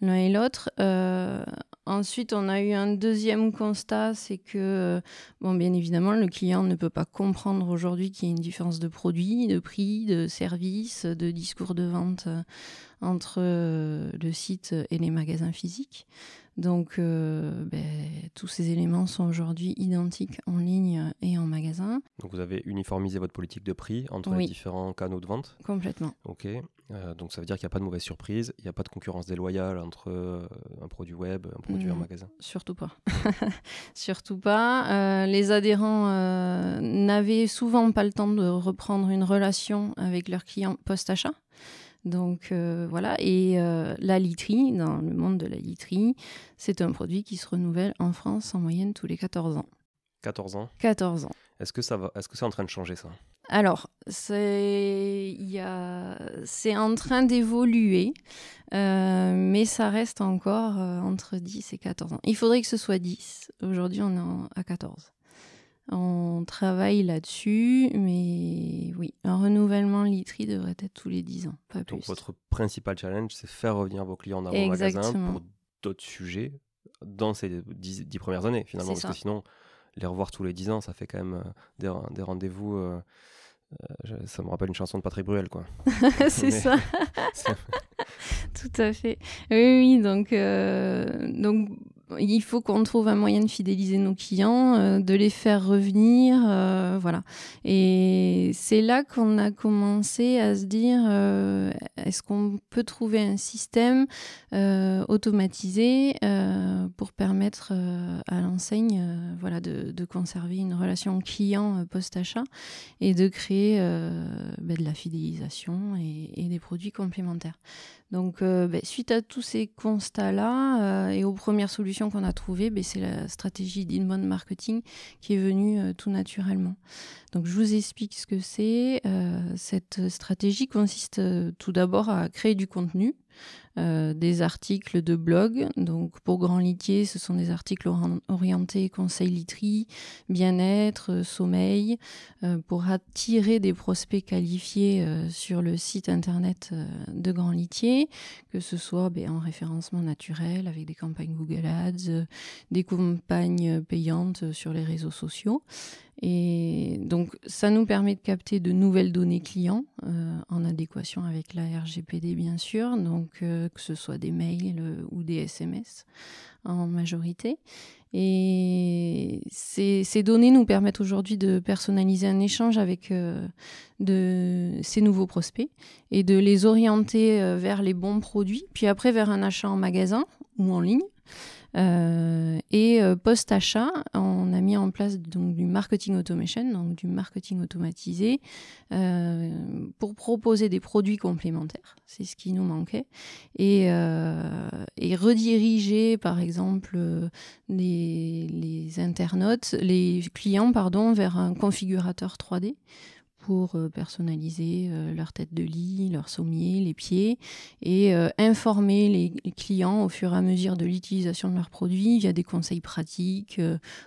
l'un 0.00 0.14
et 0.14 0.30
l'autre. 0.30 0.70
Ensuite, 1.88 2.32
on 2.32 2.48
a 2.48 2.60
eu 2.60 2.72
un 2.72 2.94
deuxième 2.94 3.52
constat, 3.52 4.14
c'est 4.14 4.38
que, 4.38 5.00
bon, 5.40 5.54
bien 5.54 5.72
évidemment, 5.72 6.12
le 6.12 6.28
client 6.28 6.62
ne 6.62 6.74
peut 6.74 6.90
pas 6.90 7.04
comprendre 7.04 7.68
aujourd'hui 7.68 8.10
qu'il 8.10 8.28
y 8.28 8.30
a 8.30 8.34
une 8.34 8.40
différence 8.40 8.78
de 8.78 8.88
produit, 8.88 9.46
de 9.46 9.58
prix, 9.58 10.04
de 10.04 10.28
service, 10.28 11.06
de 11.06 11.30
discours 11.30 11.74
de 11.74 11.84
vente 11.84 12.28
entre 13.00 13.40
le 13.40 14.32
site 14.32 14.74
et 14.90 14.98
les 14.98 15.10
magasins 15.10 15.52
physiques. 15.52 16.06
Donc, 16.58 16.98
euh, 16.98 17.64
ben, 17.66 17.84
tous 18.34 18.48
ces 18.48 18.70
éléments 18.70 19.06
sont 19.06 19.24
aujourd'hui 19.24 19.74
identiques 19.76 20.40
en 20.46 20.58
ligne 20.58 21.12
et 21.22 21.38
en 21.38 21.46
magasin. 21.46 22.02
Donc, 22.18 22.32
vous 22.32 22.40
avez 22.40 22.62
uniformisé 22.66 23.20
votre 23.20 23.32
politique 23.32 23.62
de 23.62 23.72
prix 23.72 24.06
entre 24.10 24.34
les 24.34 24.46
différents 24.46 24.92
canaux 24.92 25.20
de 25.20 25.26
vente 25.26 25.56
Complètement. 25.64 26.14
Ok. 26.24 26.48
Euh, 26.90 27.14
donc, 27.14 27.32
ça 27.32 27.40
veut 27.40 27.46
dire 27.46 27.56
qu'il 27.56 27.64
n'y 27.64 27.70
a 27.70 27.70
pas 27.70 27.78
de 27.78 27.84
mauvaise 27.84 28.02
surprise, 28.02 28.52
il 28.58 28.64
n'y 28.64 28.68
a 28.68 28.72
pas 28.72 28.82
de 28.82 28.88
concurrence 28.88 29.26
déloyale 29.26 29.78
entre 29.78 30.10
euh, 30.10 30.48
un 30.82 30.88
produit 30.88 31.14
web 31.14 31.46
un 31.46 31.60
produit 31.60 31.90
en 31.92 31.96
magasin 31.96 32.28
Surtout 32.40 32.74
pas. 32.74 32.90
surtout 33.94 34.38
pas. 34.38 35.26
les 35.26 35.52
adhérents 35.52 36.08
n'avaient 36.80 37.46
souvent 37.46 37.92
pas 37.92 38.02
le 38.02 38.12
temps 38.12 38.26
de 38.26 38.48
reprendre 38.48 39.10
une 39.10 39.22
relation 39.22 39.92
avec 39.96 40.28
leurs 40.28 40.44
clients 40.44 40.76
post-achat. 40.84 41.34
Donc 42.08 42.48
euh, 42.52 42.86
voilà, 42.88 43.16
et 43.18 43.60
euh, 43.60 43.94
la 43.98 44.18
literie, 44.18 44.72
dans 44.72 44.96
le 44.96 45.14
monde 45.14 45.38
de 45.38 45.46
la 45.46 45.56
literie, 45.56 46.16
c'est 46.56 46.80
un 46.80 46.92
produit 46.92 47.22
qui 47.22 47.36
se 47.36 47.48
renouvelle 47.48 47.94
en 47.98 48.12
France 48.12 48.54
en 48.54 48.60
moyenne 48.60 48.94
tous 48.94 49.06
les 49.06 49.16
14 49.16 49.56
ans. 49.58 49.66
14 50.22 50.56
ans? 50.56 50.68
14 50.78 51.26
ans. 51.26 51.30
Est-ce 51.60 51.72
que 51.72 51.82
ça 51.82 51.96
va 51.96 52.10
Est-ce 52.14 52.28
que 52.28 52.36
c'est 52.36 52.44
en 52.44 52.50
train 52.50 52.64
de 52.64 52.70
changer 52.70 52.96
ça? 52.96 53.08
Alors, 53.50 53.88
c'est 54.06 55.36
a... 55.58 56.16
en 56.76 56.94
train 56.94 57.22
d'évoluer, 57.22 58.12
euh, 58.74 59.34
mais 59.34 59.64
ça 59.64 59.88
reste 59.88 60.20
encore 60.20 60.76
entre 60.76 61.36
10 61.38 61.72
et 61.72 61.78
14 61.78 62.12
ans. 62.12 62.20
Il 62.24 62.36
faudrait 62.36 62.60
que 62.60 62.68
ce 62.68 62.76
soit 62.76 62.98
10. 62.98 63.52
Aujourd'hui, 63.62 64.02
on 64.02 64.16
est 64.16 64.48
à 64.58 64.64
14. 64.64 65.12
On 65.90 66.44
travaille 66.46 67.02
là-dessus, 67.02 67.90
mais 67.94 68.92
oui, 68.98 69.14
un 69.24 69.36
renouvellement 69.36 70.02
literie 70.02 70.46
devrait 70.46 70.76
être 70.78 70.92
tous 70.92 71.08
les 71.08 71.22
10 71.22 71.48
ans, 71.48 71.54
pas 71.68 71.82
Donc 71.82 72.04
votre 72.04 72.34
principal 72.50 72.98
challenge, 72.98 73.32
c'est 73.34 73.48
faire 73.48 73.76
revenir 73.76 74.04
vos 74.04 74.16
clients 74.16 74.42
dans 74.42 74.50
vos 74.50 74.66
magasins 74.66 75.12
pour 75.12 75.42
d'autres 75.82 76.04
sujets 76.04 76.52
dans 77.04 77.32
ces 77.32 77.62
10, 77.66 78.06
premières 78.18 78.44
années, 78.44 78.64
finalement. 78.66 78.92
Parce 78.92 79.06
que 79.06 79.12
sinon, 79.12 79.42
les 79.96 80.06
revoir 80.06 80.30
tous 80.30 80.44
les 80.44 80.52
10 80.52 80.70
ans, 80.70 80.80
ça 80.80 80.92
fait 80.92 81.06
quand 81.06 81.18
même 81.18 81.42
euh, 81.82 81.92
des, 82.10 82.22
rendez-vous... 82.22 82.76
Euh, 82.76 83.00
euh, 84.10 84.16
ça 84.26 84.42
me 84.42 84.48
rappelle 84.48 84.68
une 84.68 84.74
chanson 84.74 84.98
de 84.98 85.02
Patrick 85.02 85.26
Bruel, 85.26 85.48
quoi. 85.48 85.64
c'est 86.28 86.50
ça. 86.50 86.76
Tout 88.54 88.80
à 88.80 88.92
fait. 88.92 89.18
Oui, 89.50 89.98
oui, 89.98 90.00
donc, 90.02 90.30
donc 91.40 91.68
il 92.18 92.40
faut 92.40 92.60
qu'on 92.60 92.82
trouve 92.82 93.08
un 93.08 93.14
moyen 93.14 93.40
de 93.40 93.50
fidéliser 93.50 93.98
nos 93.98 94.14
clients, 94.14 94.74
euh, 94.74 95.00
de 95.00 95.14
les 95.14 95.30
faire 95.30 95.66
revenir, 95.66 96.42
euh, 96.46 96.98
voilà. 97.00 97.22
Et 97.64 98.50
c'est 98.54 98.80
là 98.80 99.04
qu'on 99.04 99.38
a 99.38 99.50
commencé 99.50 100.38
à 100.38 100.54
se 100.54 100.64
dire 100.64 101.00
euh, 101.06 101.72
est-ce 101.96 102.22
qu'on 102.22 102.58
peut 102.70 102.84
trouver 102.84 103.20
un 103.20 103.36
système 103.36 104.06
automatisé 105.08 106.14
pour 106.96 107.12
permettre 107.12 107.72
à 108.26 108.40
l'enseigne, 108.40 109.02
voilà, 109.40 109.60
de, 109.60 110.04
conserver 110.04 110.56
une 110.56 110.74
relation 110.74 111.18
client 111.20 111.84
post-achat 111.90 112.44
et 113.00 113.14
de 113.14 113.28
créer 113.28 113.78
ben, 113.78 114.76
de 114.76 114.84
la 114.84 114.94
fidélisation 114.94 115.96
et 115.96 116.48
des 116.48 116.58
produits 116.58 116.92
complémentaires. 116.92 117.58
Donc, 118.10 118.40
euh, 118.40 118.68
ben, 118.68 118.80
suite 118.84 119.10
à 119.10 119.20
tous 119.20 119.42
ces 119.42 119.66
constats-là 119.66 121.08
euh, 121.08 121.10
et 121.10 121.24
aux 121.24 121.34
premières 121.34 121.68
solutions 121.68 122.10
qu'on 122.10 122.24
a 122.24 122.32
trouvées, 122.32 122.70
ben, 122.70 122.82
c'est 122.82 123.00
la 123.00 123.28
stratégie 123.28 123.84
d'inbound 123.84 124.24
marketing 124.24 124.82
qui 125.20 125.34
est 125.34 125.38
venue 125.38 125.78
euh, 125.78 125.92
tout 125.92 126.08
naturellement. 126.08 126.74
Donc, 127.32 127.44
je 127.44 127.52
vous 127.52 127.74
explique 127.74 128.14
ce 128.16 128.26
que 128.26 128.40
c'est. 128.40 129.02
cette 129.56 130.08
stratégie 130.08 130.66
consiste 130.66 131.20
tout 131.58 131.72
d'abord 131.72 132.08
à 132.08 132.30
créer 132.30 132.54
du 132.54 132.66
contenu 132.66 133.14
euh, 133.78 134.12
des 134.12 134.42
articles 134.42 135.02
de 135.02 135.14
blog. 135.14 135.68
Donc 135.76 136.18
pour 136.20 136.38
Grand 136.38 136.58
Litier, 136.58 137.04
ce 137.04 137.18
sont 137.20 137.34
des 137.34 137.50
articles 137.50 137.88
orientés 138.26 138.88
conseil 138.88 139.28
literie, 139.28 139.86
bien-être, 140.28 141.12
euh, 141.12 141.22
sommeil, 141.22 141.96
euh, 142.42 142.58
pour 142.66 142.88
attirer 142.88 143.60
des 143.60 143.72
prospects 143.72 144.24
qualifiés 144.24 145.06
sur 145.30 145.62
le 145.62 145.76
site 145.76 146.08
internet 146.08 146.72
de 147.12 147.32
Grand 147.32 147.52
Litier, 147.52 148.08
que 148.50 148.58
ce 148.58 148.76
soit 148.76 149.10
ben, 149.10 149.30
en 149.30 149.38
référencement 149.38 150.00
naturel 150.00 150.66
avec 150.66 150.84
des 150.84 150.94
campagnes 150.94 151.34
Google 151.34 151.66
Ads, 151.66 152.26
des 152.70 152.82
campagnes 152.82 153.80
payantes 153.82 154.52
sur 154.52 154.72
les 154.72 154.82
réseaux 154.82 155.10
sociaux. 155.10 155.62
Et 156.20 156.98
donc, 157.00 157.36
ça 157.46 157.70
nous 157.70 157.86
permet 157.86 158.16
de 158.16 158.20
capter 158.20 158.58
de 158.58 158.72
nouvelles 158.72 159.12
données 159.12 159.40
clients 159.40 159.84
en 160.48 160.64
adéquation 160.64 161.22
avec 161.22 161.54
la 161.54 161.62
RGPD, 161.62 162.34
bien 162.34 162.58
sûr, 162.58 162.96
donc 162.96 163.40
que 163.72 163.80
ce 163.80 163.94
soit 163.94 164.18
des 164.18 164.30
mails 164.30 164.80
euh, 164.80 165.02
ou 165.10 165.22
des 165.22 165.36
SMS 165.36 166.06
en 166.64 166.86
majorité. 166.86 167.58
Et 168.14 169.42
ces, 169.50 170.22
données 170.22 170.50
nous 170.50 170.64
permettent 170.64 171.00
aujourd'hui 171.00 171.36
de 171.36 171.58
personnaliser 171.58 172.26
un 172.26 172.40
échange 172.40 172.78
avec 172.78 173.12
de 174.00 174.72
ces 174.82 175.02
nouveaux 175.02 175.26
prospects 175.26 175.68
et 176.10 176.22
de 176.22 176.38
les 176.38 176.64
orienter 176.64 177.56
vers 177.58 177.82
les 177.82 177.92
bons 177.92 178.20
produits, 178.20 178.64
puis 178.72 178.86
après 178.86 179.12
vers 179.12 179.28
un 179.28 179.42
achat 179.42 179.68
en 179.68 179.76
magasin 179.76 180.24
ou 180.56 180.72
en 180.72 180.80
ligne. 180.80 181.02
Euh, 181.76 182.58
et 182.70 183.02
euh, 183.02 183.14
post-achat, 183.16 183.90
on 184.14 184.52
a 184.52 184.60
mis 184.60 184.76
en 184.76 184.90
place 184.90 185.18
donc, 185.18 185.54
du 185.54 185.64
marketing 185.64 186.16
automation, 186.16 186.70
donc 186.72 186.94
du 186.94 187.06
marketing 187.06 187.60
automatisé, 187.60 188.40
euh, 188.92 189.50
pour 189.98 190.14
proposer 190.14 190.68
des 190.68 190.80
produits 190.80 191.18
complémentaires. 191.18 191.96
C'est 192.06 192.24
ce 192.24 192.36
qui 192.36 192.52
nous 192.52 192.64
manquait. 192.64 193.06
Et, 193.58 193.90
rediriger, 195.18 196.16
par 196.16 196.38
exemple, 196.38 196.98
les, 197.68 198.46
les 198.48 199.00
internautes, 199.00 199.74
les 199.80 200.22
clients, 200.32 200.72
pardon, 200.72 201.12
vers 201.12 201.38
un 201.38 201.54
configurateur 201.54 202.36
3D 202.36 202.76
pour 203.48 203.76
euh, 203.76 203.88
personnaliser 203.88 204.90
euh, 204.90 205.14
leur 205.14 205.32
tête 205.32 205.54
de 205.54 205.62
lit, 205.62 206.10
leur 206.10 206.28
sommier, 206.28 206.84
les 206.84 206.92
pieds 206.92 207.38
et 207.80 208.14
euh, 208.14 208.28
informer 208.36 209.08
les, 209.08 209.52
clients 209.52 210.04
au 210.04 210.10
fur 210.10 210.34
et 210.34 210.36
à 210.36 210.42
mesure 210.42 210.76
de 210.76 210.84
l'utilisation 210.84 211.48
de 211.48 211.54
leurs 211.54 211.70
produits 211.70 212.18
via 212.18 212.34
des 212.34 212.44
conseils 212.44 212.82
pratiques, 212.82 213.58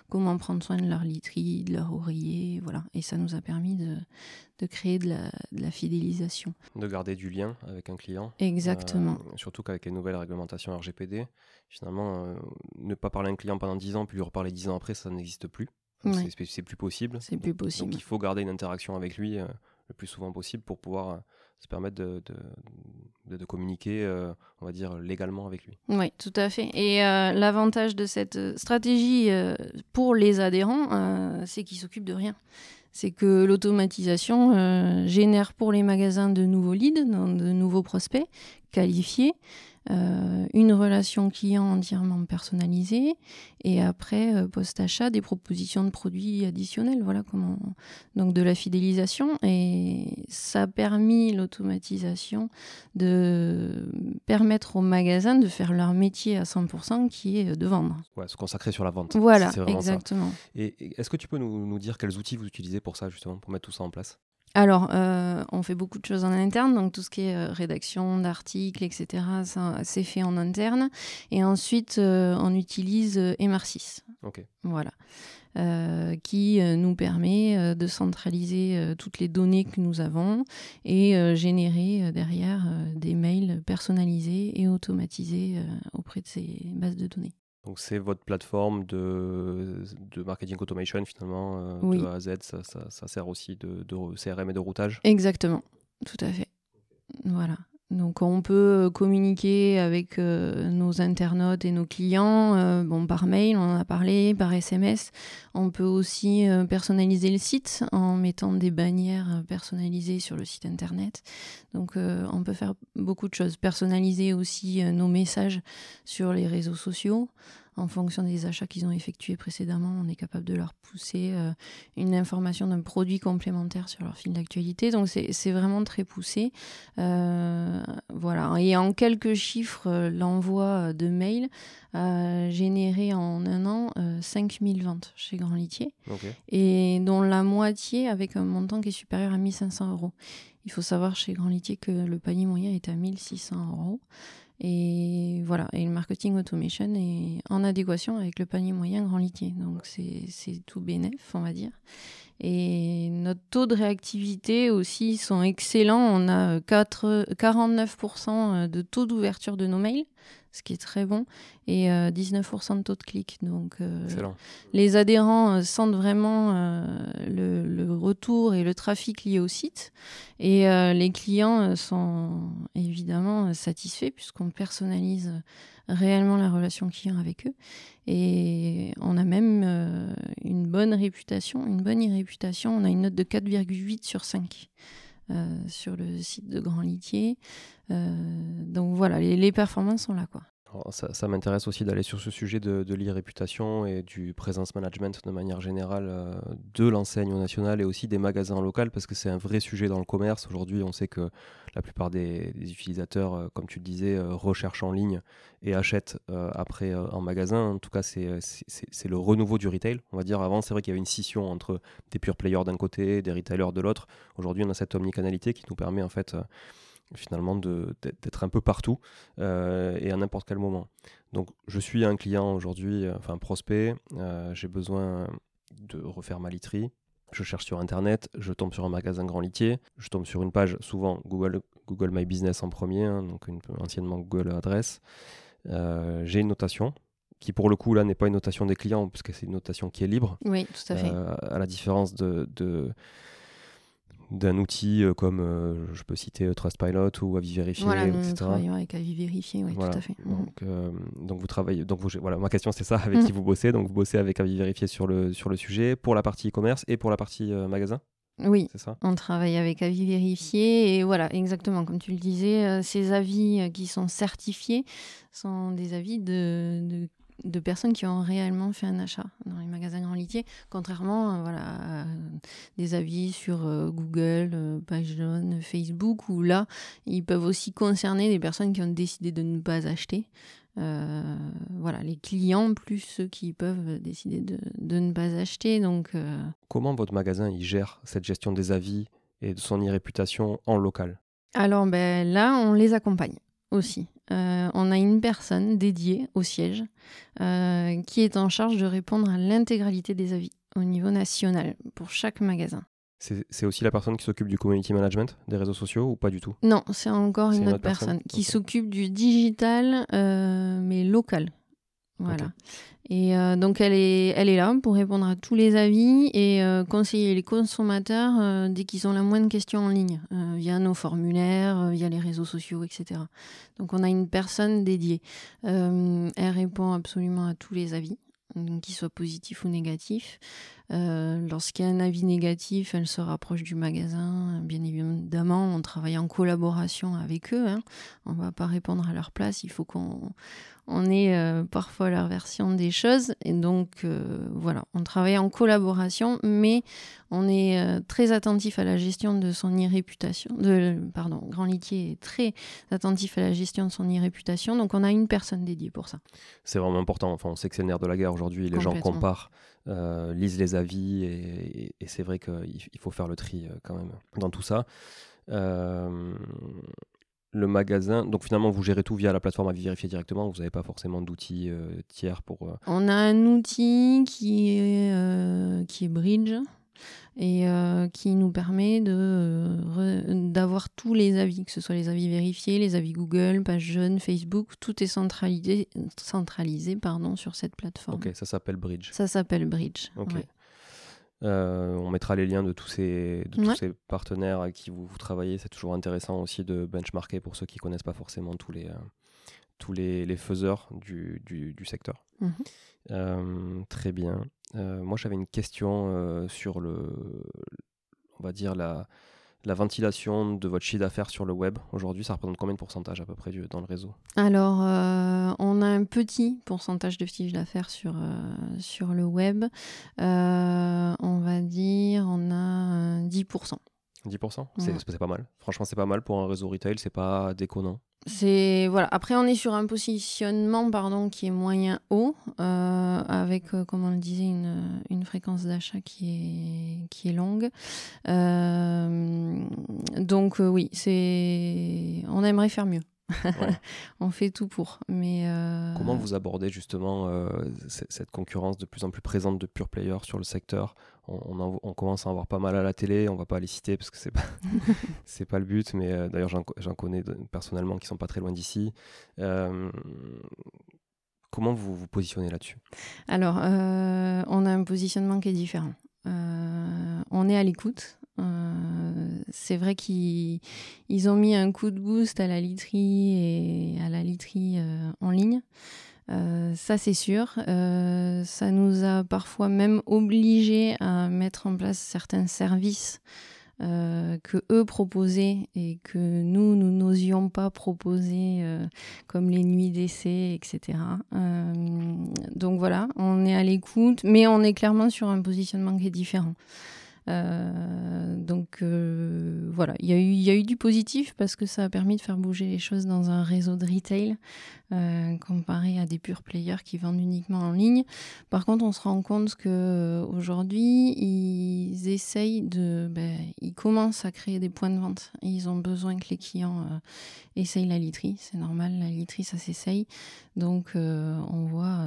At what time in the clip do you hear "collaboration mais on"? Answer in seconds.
345.48-347.48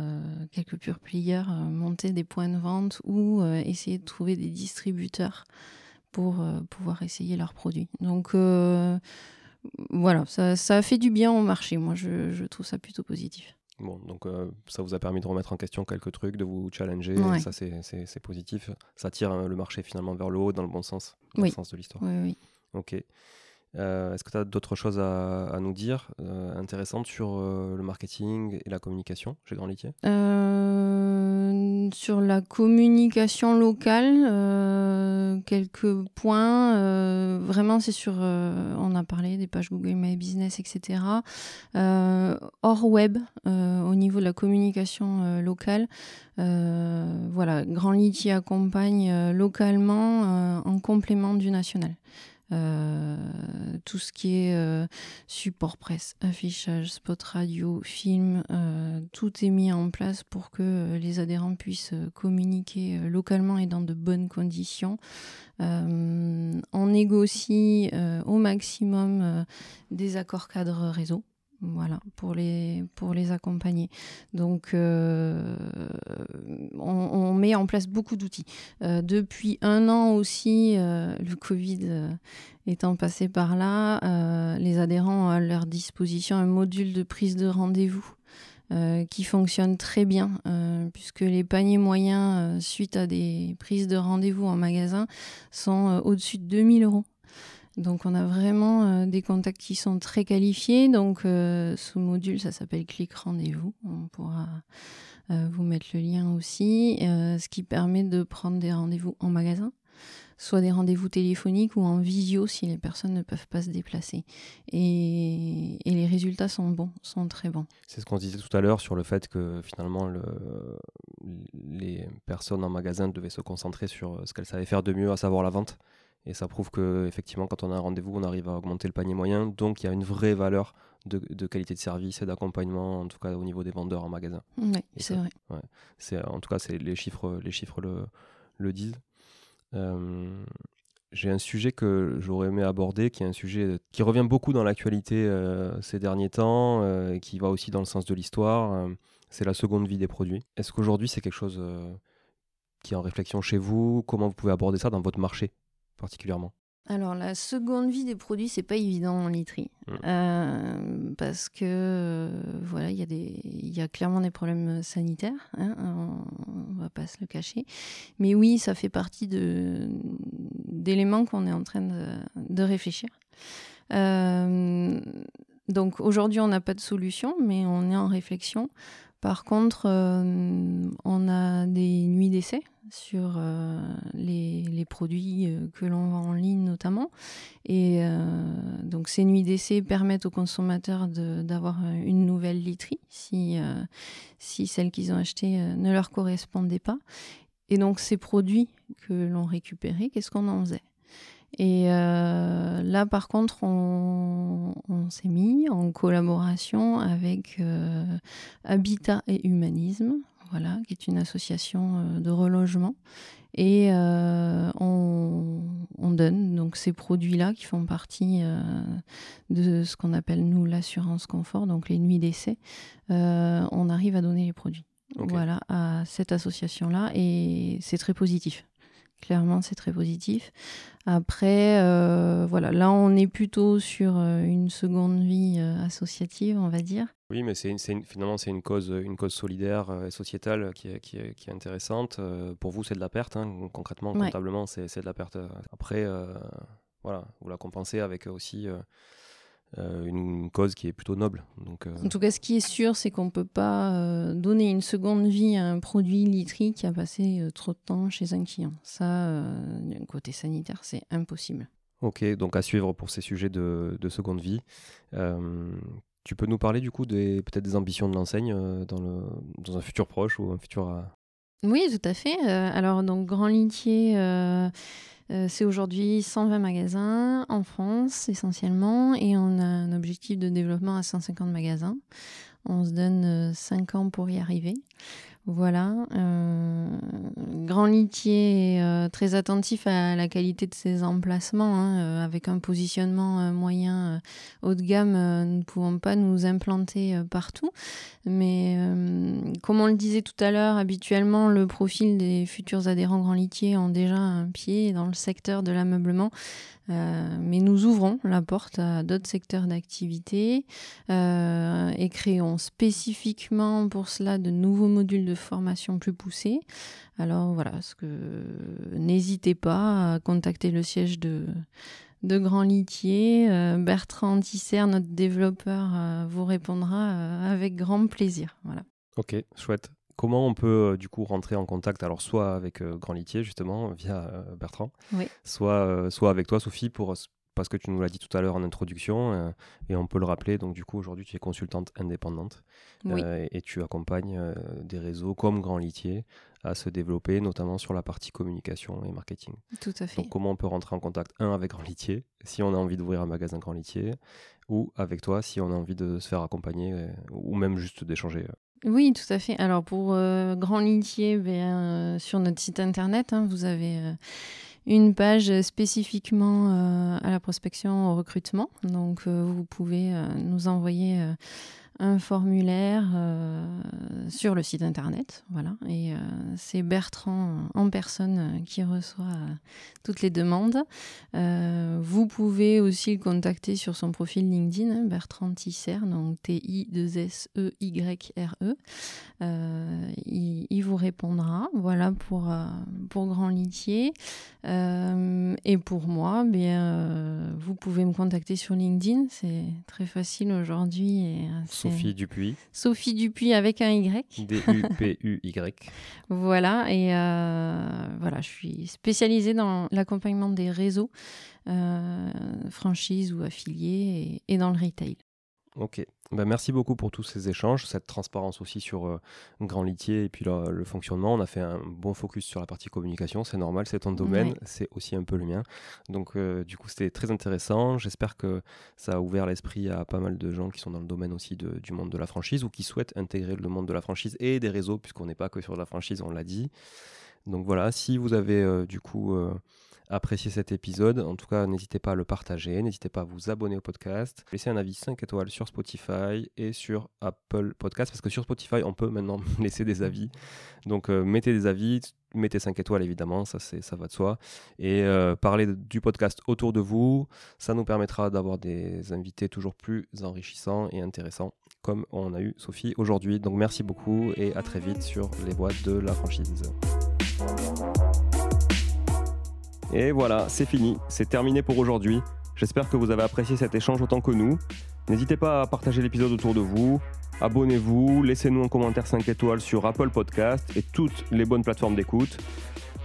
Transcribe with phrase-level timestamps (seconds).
[0.52, 5.05] quelques purs players monter des points de vente ou essayer de trouver des distributeurs
[6.12, 7.90] pour euh, pouvoir essayer leurs produits.
[8.00, 8.98] Donc euh,
[9.90, 11.78] voilà, ça, ça, a fait du bien au marché.
[11.78, 13.56] Moi, je, je trouve ça plutôt positif.
[13.80, 16.70] Bon, donc euh, ça vous a permis de remettre en question quelques trucs, de vous
[16.72, 18.70] challenger, ça c'est positif.
[18.96, 21.72] Ça tire le marché finalement vers le haut dans le bon sens, dans le sens
[21.72, 22.02] de l'histoire.
[22.04, 22.38] Oui, oui.
[22.74, 22.96] Ok.
[23.76, 26.10] Est-ce que tu as d'autres choses à, nous dire
[26.56, 29.92] intéressantes sur le marketing et la communication chez Grand Litier?
[31.94, 36.76] Sur la communication locale, euh, quelques points.
[36.76, 38.16] Euh, vraiment, c'est sur.
[38.20, 41.00] Euh, on a parlé des pages Google My Business, etc.
[41.74, 45.88] hors web, au niveau de la communication locale.
[46.38, 51.92] voilà, Grand Litier accompagne localement en complément du national.
[52.56, 53.18] Euh,
[53.84, 54.88] tout ce qui est euh,
[55.28, 61.20] support presse, affichage, spot radio, film, euh, tout est mis en place pour que les
[61.20, 64.98] adhérents puissent communiquer localement et dans de bonnes conditions.
[65.60, 67.92] on négocie
[68.26, 69.46] au maximum
[69.92, 71.24] des accords cadres réseau
[71.62, 73.90] voilà, pour les, pour les accompagner.
[74.34, 75.60] Donc, on,
[77.54, 78.46] en place beaucoup d'outils.
[78.82, 82.10] Euh, depuis un an aussi, euh, le Covid
[82.66, 84.00] étant passé par là,
[84.58, 88.06] les adhérents ont à leur disposition un module de prise de rendez-vous.
[89.12, 90.32] qui fonctionne très bien,
[90.92, 95.06] puisque les paniers moyens suite à des prises de rendez-vous en magasin
[95.52, 97.06] sont au-dessus de 2000 euros.
[97.78, 100.88] Donc on a vraiment euh, des contacts qui sont très qualifiés.
[100.88, 103.74] Donc euh, ce module, ça s'appelle Clic Rendez-vous.
[103.86, 104.60] On pourra euh,
[105.30, 109.72] vous mettre le lien aussi, ce qui permet de prendre des rendez-vous en magasin,
[110.38, 114.26] soit des rendez-vous téléphoniques ou en visio si les personnes ne peuvent pas se déplacer.
[114.72, 117.66] Et, les résultats sont bons, sont très bons.
[117.88, 120.22] C'est ce qu'on disait tout à l'heure sur le fait que finalement le,
[121.54, 125.18] les personnes en magasin devaient se concentrer sur ce qu'elles savaient faire de mieux, à
[125.18, 125.78] savoir la vente
[126.26, 128.94] Et ça prouve que effectivement, quand on a un rendez-vous, on arrive à augmenter le
[128.94, 129.46] panier moyen.
[129.46, 130.74] Donc il y a une vraie valeur
[131.06, 134.10] de, de qualité de service et d'accompagnement, en tout cas au niveau des vendeurs en
[134.10, 134.42] magasin.
[134.58, 135.30] Oui, c'est vrai.
[135.50, 135.62] Ouais.
[135.98, 138.06] C'est, en tout cas, c'est, les chiffres, les chiffres le,
[138.58, 139.00] le disent.
[139.74, 140.44] Euh,
[141.12, 144.64] j'ai un sujet que j'aurais aimé aborder, qui est un sujet qui revient beaucoup dans
[144.64, 148.90] l'actualité euh, ces derniers temps, euh, et qui va aussi dans le sens de l'histoire.
[149.30, 150.44] c'est la seconde vie des produits.
[150.58, 151.62] Est-ce qu'aujourd'hui c'est quelque chose
[152.84, 154.04] qui est en réflexion chez vous?
[154.08, 155.52] Comment vous pouvez aborder ça dans votre marché
[155.98, 156.54] particulièrement?
[156.88, 159.94] Alors la seconde vie des produits, c'est pas évident en literie mmh.
[160.06, 162.30] euh, parce que euh,
[162.62, 166.90] voilà, il y a des, il y a clairement des problèmes sanitaires, hein, on, va
[166.90, 167.66] pas se le cacher.
[168.20, 169.88] Mais oui, ça fait partie de
[170.68, 172.06] d'éléments qu'on est en train de,
[172.36, 173.10] de réfléchir.
[173.94, 175.00] Euh,
[175.68, 178.70] donc aujourd'hui, on n'a pas de solution, mais on est en réflexion.
[179.26, 182.62] Par contre, on a des nuits d'essai
[182.92, 183.82] sur euh,
[184.14, 187.10] les, produits euh, que l'on vend en ligne notamment.
[187.66, 188.24] Et euh,
[188.84, 193.58] donc ces nuits d'essai permettent aux consommateurs d'avoir une nouvelle literie si,
[194.38, 197.00] si celle qu'ils ont achetée ne leur correspondait pas.
[197.70, 198.70] Et donc ces produits
[199.08, 200.84] que l'on récupérait, qu'est-ce qu'on en faisait?
[201.58, 207.62] Et là, par contre, on, on s'est mis en collaboration avec
[208.64, 210.16] Habitat et Humanisme,
[210.52, 212.96] voilà, qui est une association euh, de relogement.
[213.54, 215.62] Et euh, on,
[216.12, 218.62] donne donc ces produits-là qui font partie euh,
[219.50, 222.58] de ce qu'on appelle nous l'assurance confort, donc les nuits d'essai.
[223.10, 224.86] on arrive à donner les produits.
[225.18, 228.66] Voilà, à cette association-là et c'est très positif.
[229.26, 230.52] Clairement, c'est très positif.
[231.08, 236.70] Après, euh, voilà, là, on est plutôt sur euh, une seconde vie euh, associative, on
[236.70, 237.08] va dire.
[237.32, 241.18] Oui, mais c'est finalement, c'est une cause, une cause solidaire et sociétale qui est, qui
[241.18, 242.20] est, qui est intéressante.
[242.60, 243.36] pour vous, c'est de la perte.
[243.36, 243.68] Hein.
[243.74, 245.38] Concrètement, comptablement, c'est de la perte.
[245.72, 246.06] Après,
[247.06, 248.80] voilà, vous la compensez avec aussi euh,
[249.78, 251.44] une cause qui est plutôt noble.
[251.66, 254.34] Donc, euh, En tout cas, ce qui est sûr, c'est qu'on ne peut pas euh,
[254.34, 258.34] donner une seconde vie à un produit literie qui a passé trop de temps chez
[258.34, 258.74] un client.
[258.84, 259.44] Ça,
[259.82, 261.68] d'un côté sanitaire, c'est impossible.
[262.02, 264.60] Ok, donc à suivre pour ces sujets de, de seconde vie.
[266.24, 268.54] tu peux nous parler du coup des peut-être des ambitions de l'enseigne
[268.86, 269.24] dans, le,
[269.60, 271.04] dans un futur proche ou un futur
[271.66, 272.38] Oui, tout à fait.
[272.40, 274.16] alors donc Grand Litier
[275.32, 280.98] euh, c'est aujourd'hui 120 magasins en France essentiellement et on a un objectif de développement
[280.98, 281.98] à 150 magasins.
[282.66, 284.76] On se donne 5 euh, ans pour y arriver.
[285.48, 285.94] Voilà.
[286.16, 286.88] Euh,
[287.66, 292.58] grand litier euh, très attentif à la qualité de ses emplacements, hein, euh, avec un
[292.58, 294.22] positionnement moyen
[294.64, 295.12] haut de gamme.
[295.12, 297.70] nous ne pouvons pas nous implanter partout.
[298.26, 298.76] Mais
[299.62, 303.78] comme on le disait tout à l'heure, habituellement, le profil des futurs adhérents grand litier
[303.78, 306.32] ont déjà un pied dans le secteur de l'ameublement.
[306.90, 310.66] Euh, mais nous ouvrons la porte à d'autres secteurs d'activité
[311.10, 316.60] euh, et créons spécifiquement pour cela de nouveaux modules de formation plus poussés.
[317.18, 317.72] Alors voilà,
[318.92, 321.46] n'hésitez pas à contacter le siège de,
[322.24, 323.50] de Grand Litier.
[323.50, 328.56] Euh, Bertrand Tisser, notre développeur, vous répondra avec grand plaisir.
[328.64, 328.84] Voilà.
[329.18, 329.90] Ok, chouette.
[330.18, 333.44] Comment on peut euh, du coup rentrer en contact Alors soit avec euh, Grand Litier
[333.44, 334.92] justement via euh, Bertrand,
[335.44, 337.14] soit, soit avec toi Sophie pour
[337.54, 339.54] parce que tu nous l'as dit tout à l'heure en introduction,
[339.88, 342.64] et on peut le rappeler, donc du coup aujourd'hui tu es consultante indépendante
[343.06, 344.54] et, tu accompagnes
[344.84, 346.26] des réseaux comme Grand Litier
[346.66, 349.54] à se développer, notamment sur la partie communication et marketing.
[349.80, 350.22] Tout à fait.
[350.22, 352.98] Donc comment on peut rentrer en contact, un, avec Grand Litier, si on a envie
[352.98, 354.16] d'ouvrir un magasin Grand Litier,
[354.68, 358.48] ou avec toi si on a envie de se faire accompagner, ou même juste d'échanger
[358.86, 359.58] oui, tout à fait.
[359.58, 364.14] Alors pour euh, Grand Litier, ben, euh, sur notre site internet, hein, vous avez euh,
[364.86, 368.70] une page spécifiquement à la prospection au recrutement.
[368.84, 371.18] Donc vous pouvez nous envoyer
[372.00, 373.66] un formulaire euh,
[374.30, 375.46] sur le site internet.
[375.50, 375.78] Voilà.
[375.88, 376.18] Et euh,
[376.58, 379.24] c'est Bertrand en personne euh, qui reçoit
[380.04, 380.84] toutes les demandes.
[381.34, 388.56] vous pouvez aussi le contacter sur son profil LinkedIn, hein, Bertrand Tisser, donc T-I-2-S-E-Y-R-E.
[388.62, 388.76] E.
[390.26, 391.70] Il, vous répondra.
[391.74, 392.52] Voilà pour,
[393.10, 394.14] pour Grand Litier.
[394.64, 399.26] et pour moi, bien, vous pouvez me contacter sur LinkedIn.
[399.30, 401.48] C'est très facile aujourd'hui.
[401.90, 402.56] Sophie Dupuis.
[402.72, 404.46] Sophie Dupuis avec un Y.
[404.46, 405.92] D-U-P-U-Y.
[406.30, 411.12] voilà, et euh, voilà, je suis spécialisée dans l'accompagnement des réseaux,
[411.68, 412.32] euh,
[412.70, 415.18] franchises ou affiliés, et, dans le retail.
[415.76, 416.06] Ok.
[416.32, 419.22] Ben, merci beaucoup pour tous ces échanges, cette transparence aussi sur euh,
[419.62, 421.36] Grand Litier et puis le, le, fonctionnement.
[421.36, 424.50] On a fait un bon focus sur la partie communication, c'est normal, c'est ton domaine,
[424.50, 424.60] Ouais.
[424.64, 425.62] c'est aussi un peu le mien.
[426.10, 428.00] Donc euh, du coup c'était très intéressant.
[428.00, 428.62] J'espère que
[428.98, 431.56] ça a ouvert l'esprit à pas mal de gens qui sont dans le domaine aussi
[431.56, 434.36] de- du monde de la franchise ou qui souhaitent intégrer le monde de la franchise
[434.40, 436.72] et des réseaux puisqu'on n'est pas que sur la franchise, on l'a dit.
[437.46, 439.38] Donc voilà, si vous avez euh, du coup
[440.10, 443.50] apprécié cet épisode, en tout cas n'hésitez pas à le partager, n'hésitez pas à vous
[443.50, 448.22] abonner au podcast, laissez un avis 5 étoiles sur Spotify et sur Apple Podcast parce
[448.22, 450.30] que sur Spotify on peut maintenant laisser des avis.
[450.86, 452.02] Donc euh, mettez des avis,
[452.34, 454.38] mettez 5 étoiles évidemment, ça, ça va de soi.
[454.80, 457.28] Et euh, parlez du podcast autour de vous,
[457.58, 462.54] ça nous permettra d'avoir des invités toujours plus enrichissants et intéressants comme on a eu
[462.58, 463.40] Sophie aujourd'hui.
[463.40, 466.64] Donc merci beaucoup et à très vite sur les boîtes de la franchise.
[469.98, 472.20] Et voilà, c'est fini, c'est terminé pour aujourd'hui.
[472.58, 474.60] J'espère que vous avez apprécié cet échange autant que nous.
[475.08, 477.00] N'hésitez pas à partager l'épisode autour de vous,
[477.40, 482.38] abonnez-vous, laissez-nous un commentaire 5 étoiles sur Apple Podcast et toutes les bonnes plateformes d'écoute.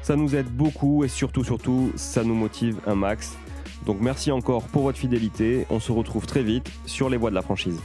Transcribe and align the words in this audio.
Ça 0.03 0.17
nous 0.17 0.35
aide 0.35 0.49
beaucoup 0.49 1.05
et 1.05 1.09
surtout, 1.09 1.45
surtout, 1.45 1.93
ça 1.95 2.25
nous 2.25 2.35
motive 2.35 2.81
un 2.89 2.97
max. 2.97 3.37
Donc 3.87 3.99
merci 4.01 4.33
encore 4.33 4.65
pour 4.65 4.83
votre 4.83 4.99
fidélité. 4.99 5.67
On 5.71 5.79
se 5.79 5.93
retrouve 5.93 6.27
très 6.27 6.43
vite 6.43 6.73
sur 6.87 7.09
les 7.09 7.19
voies 7.19 7.31
de 7.31 7.37
la 7.37 7.43
franchise. 7.43 7.79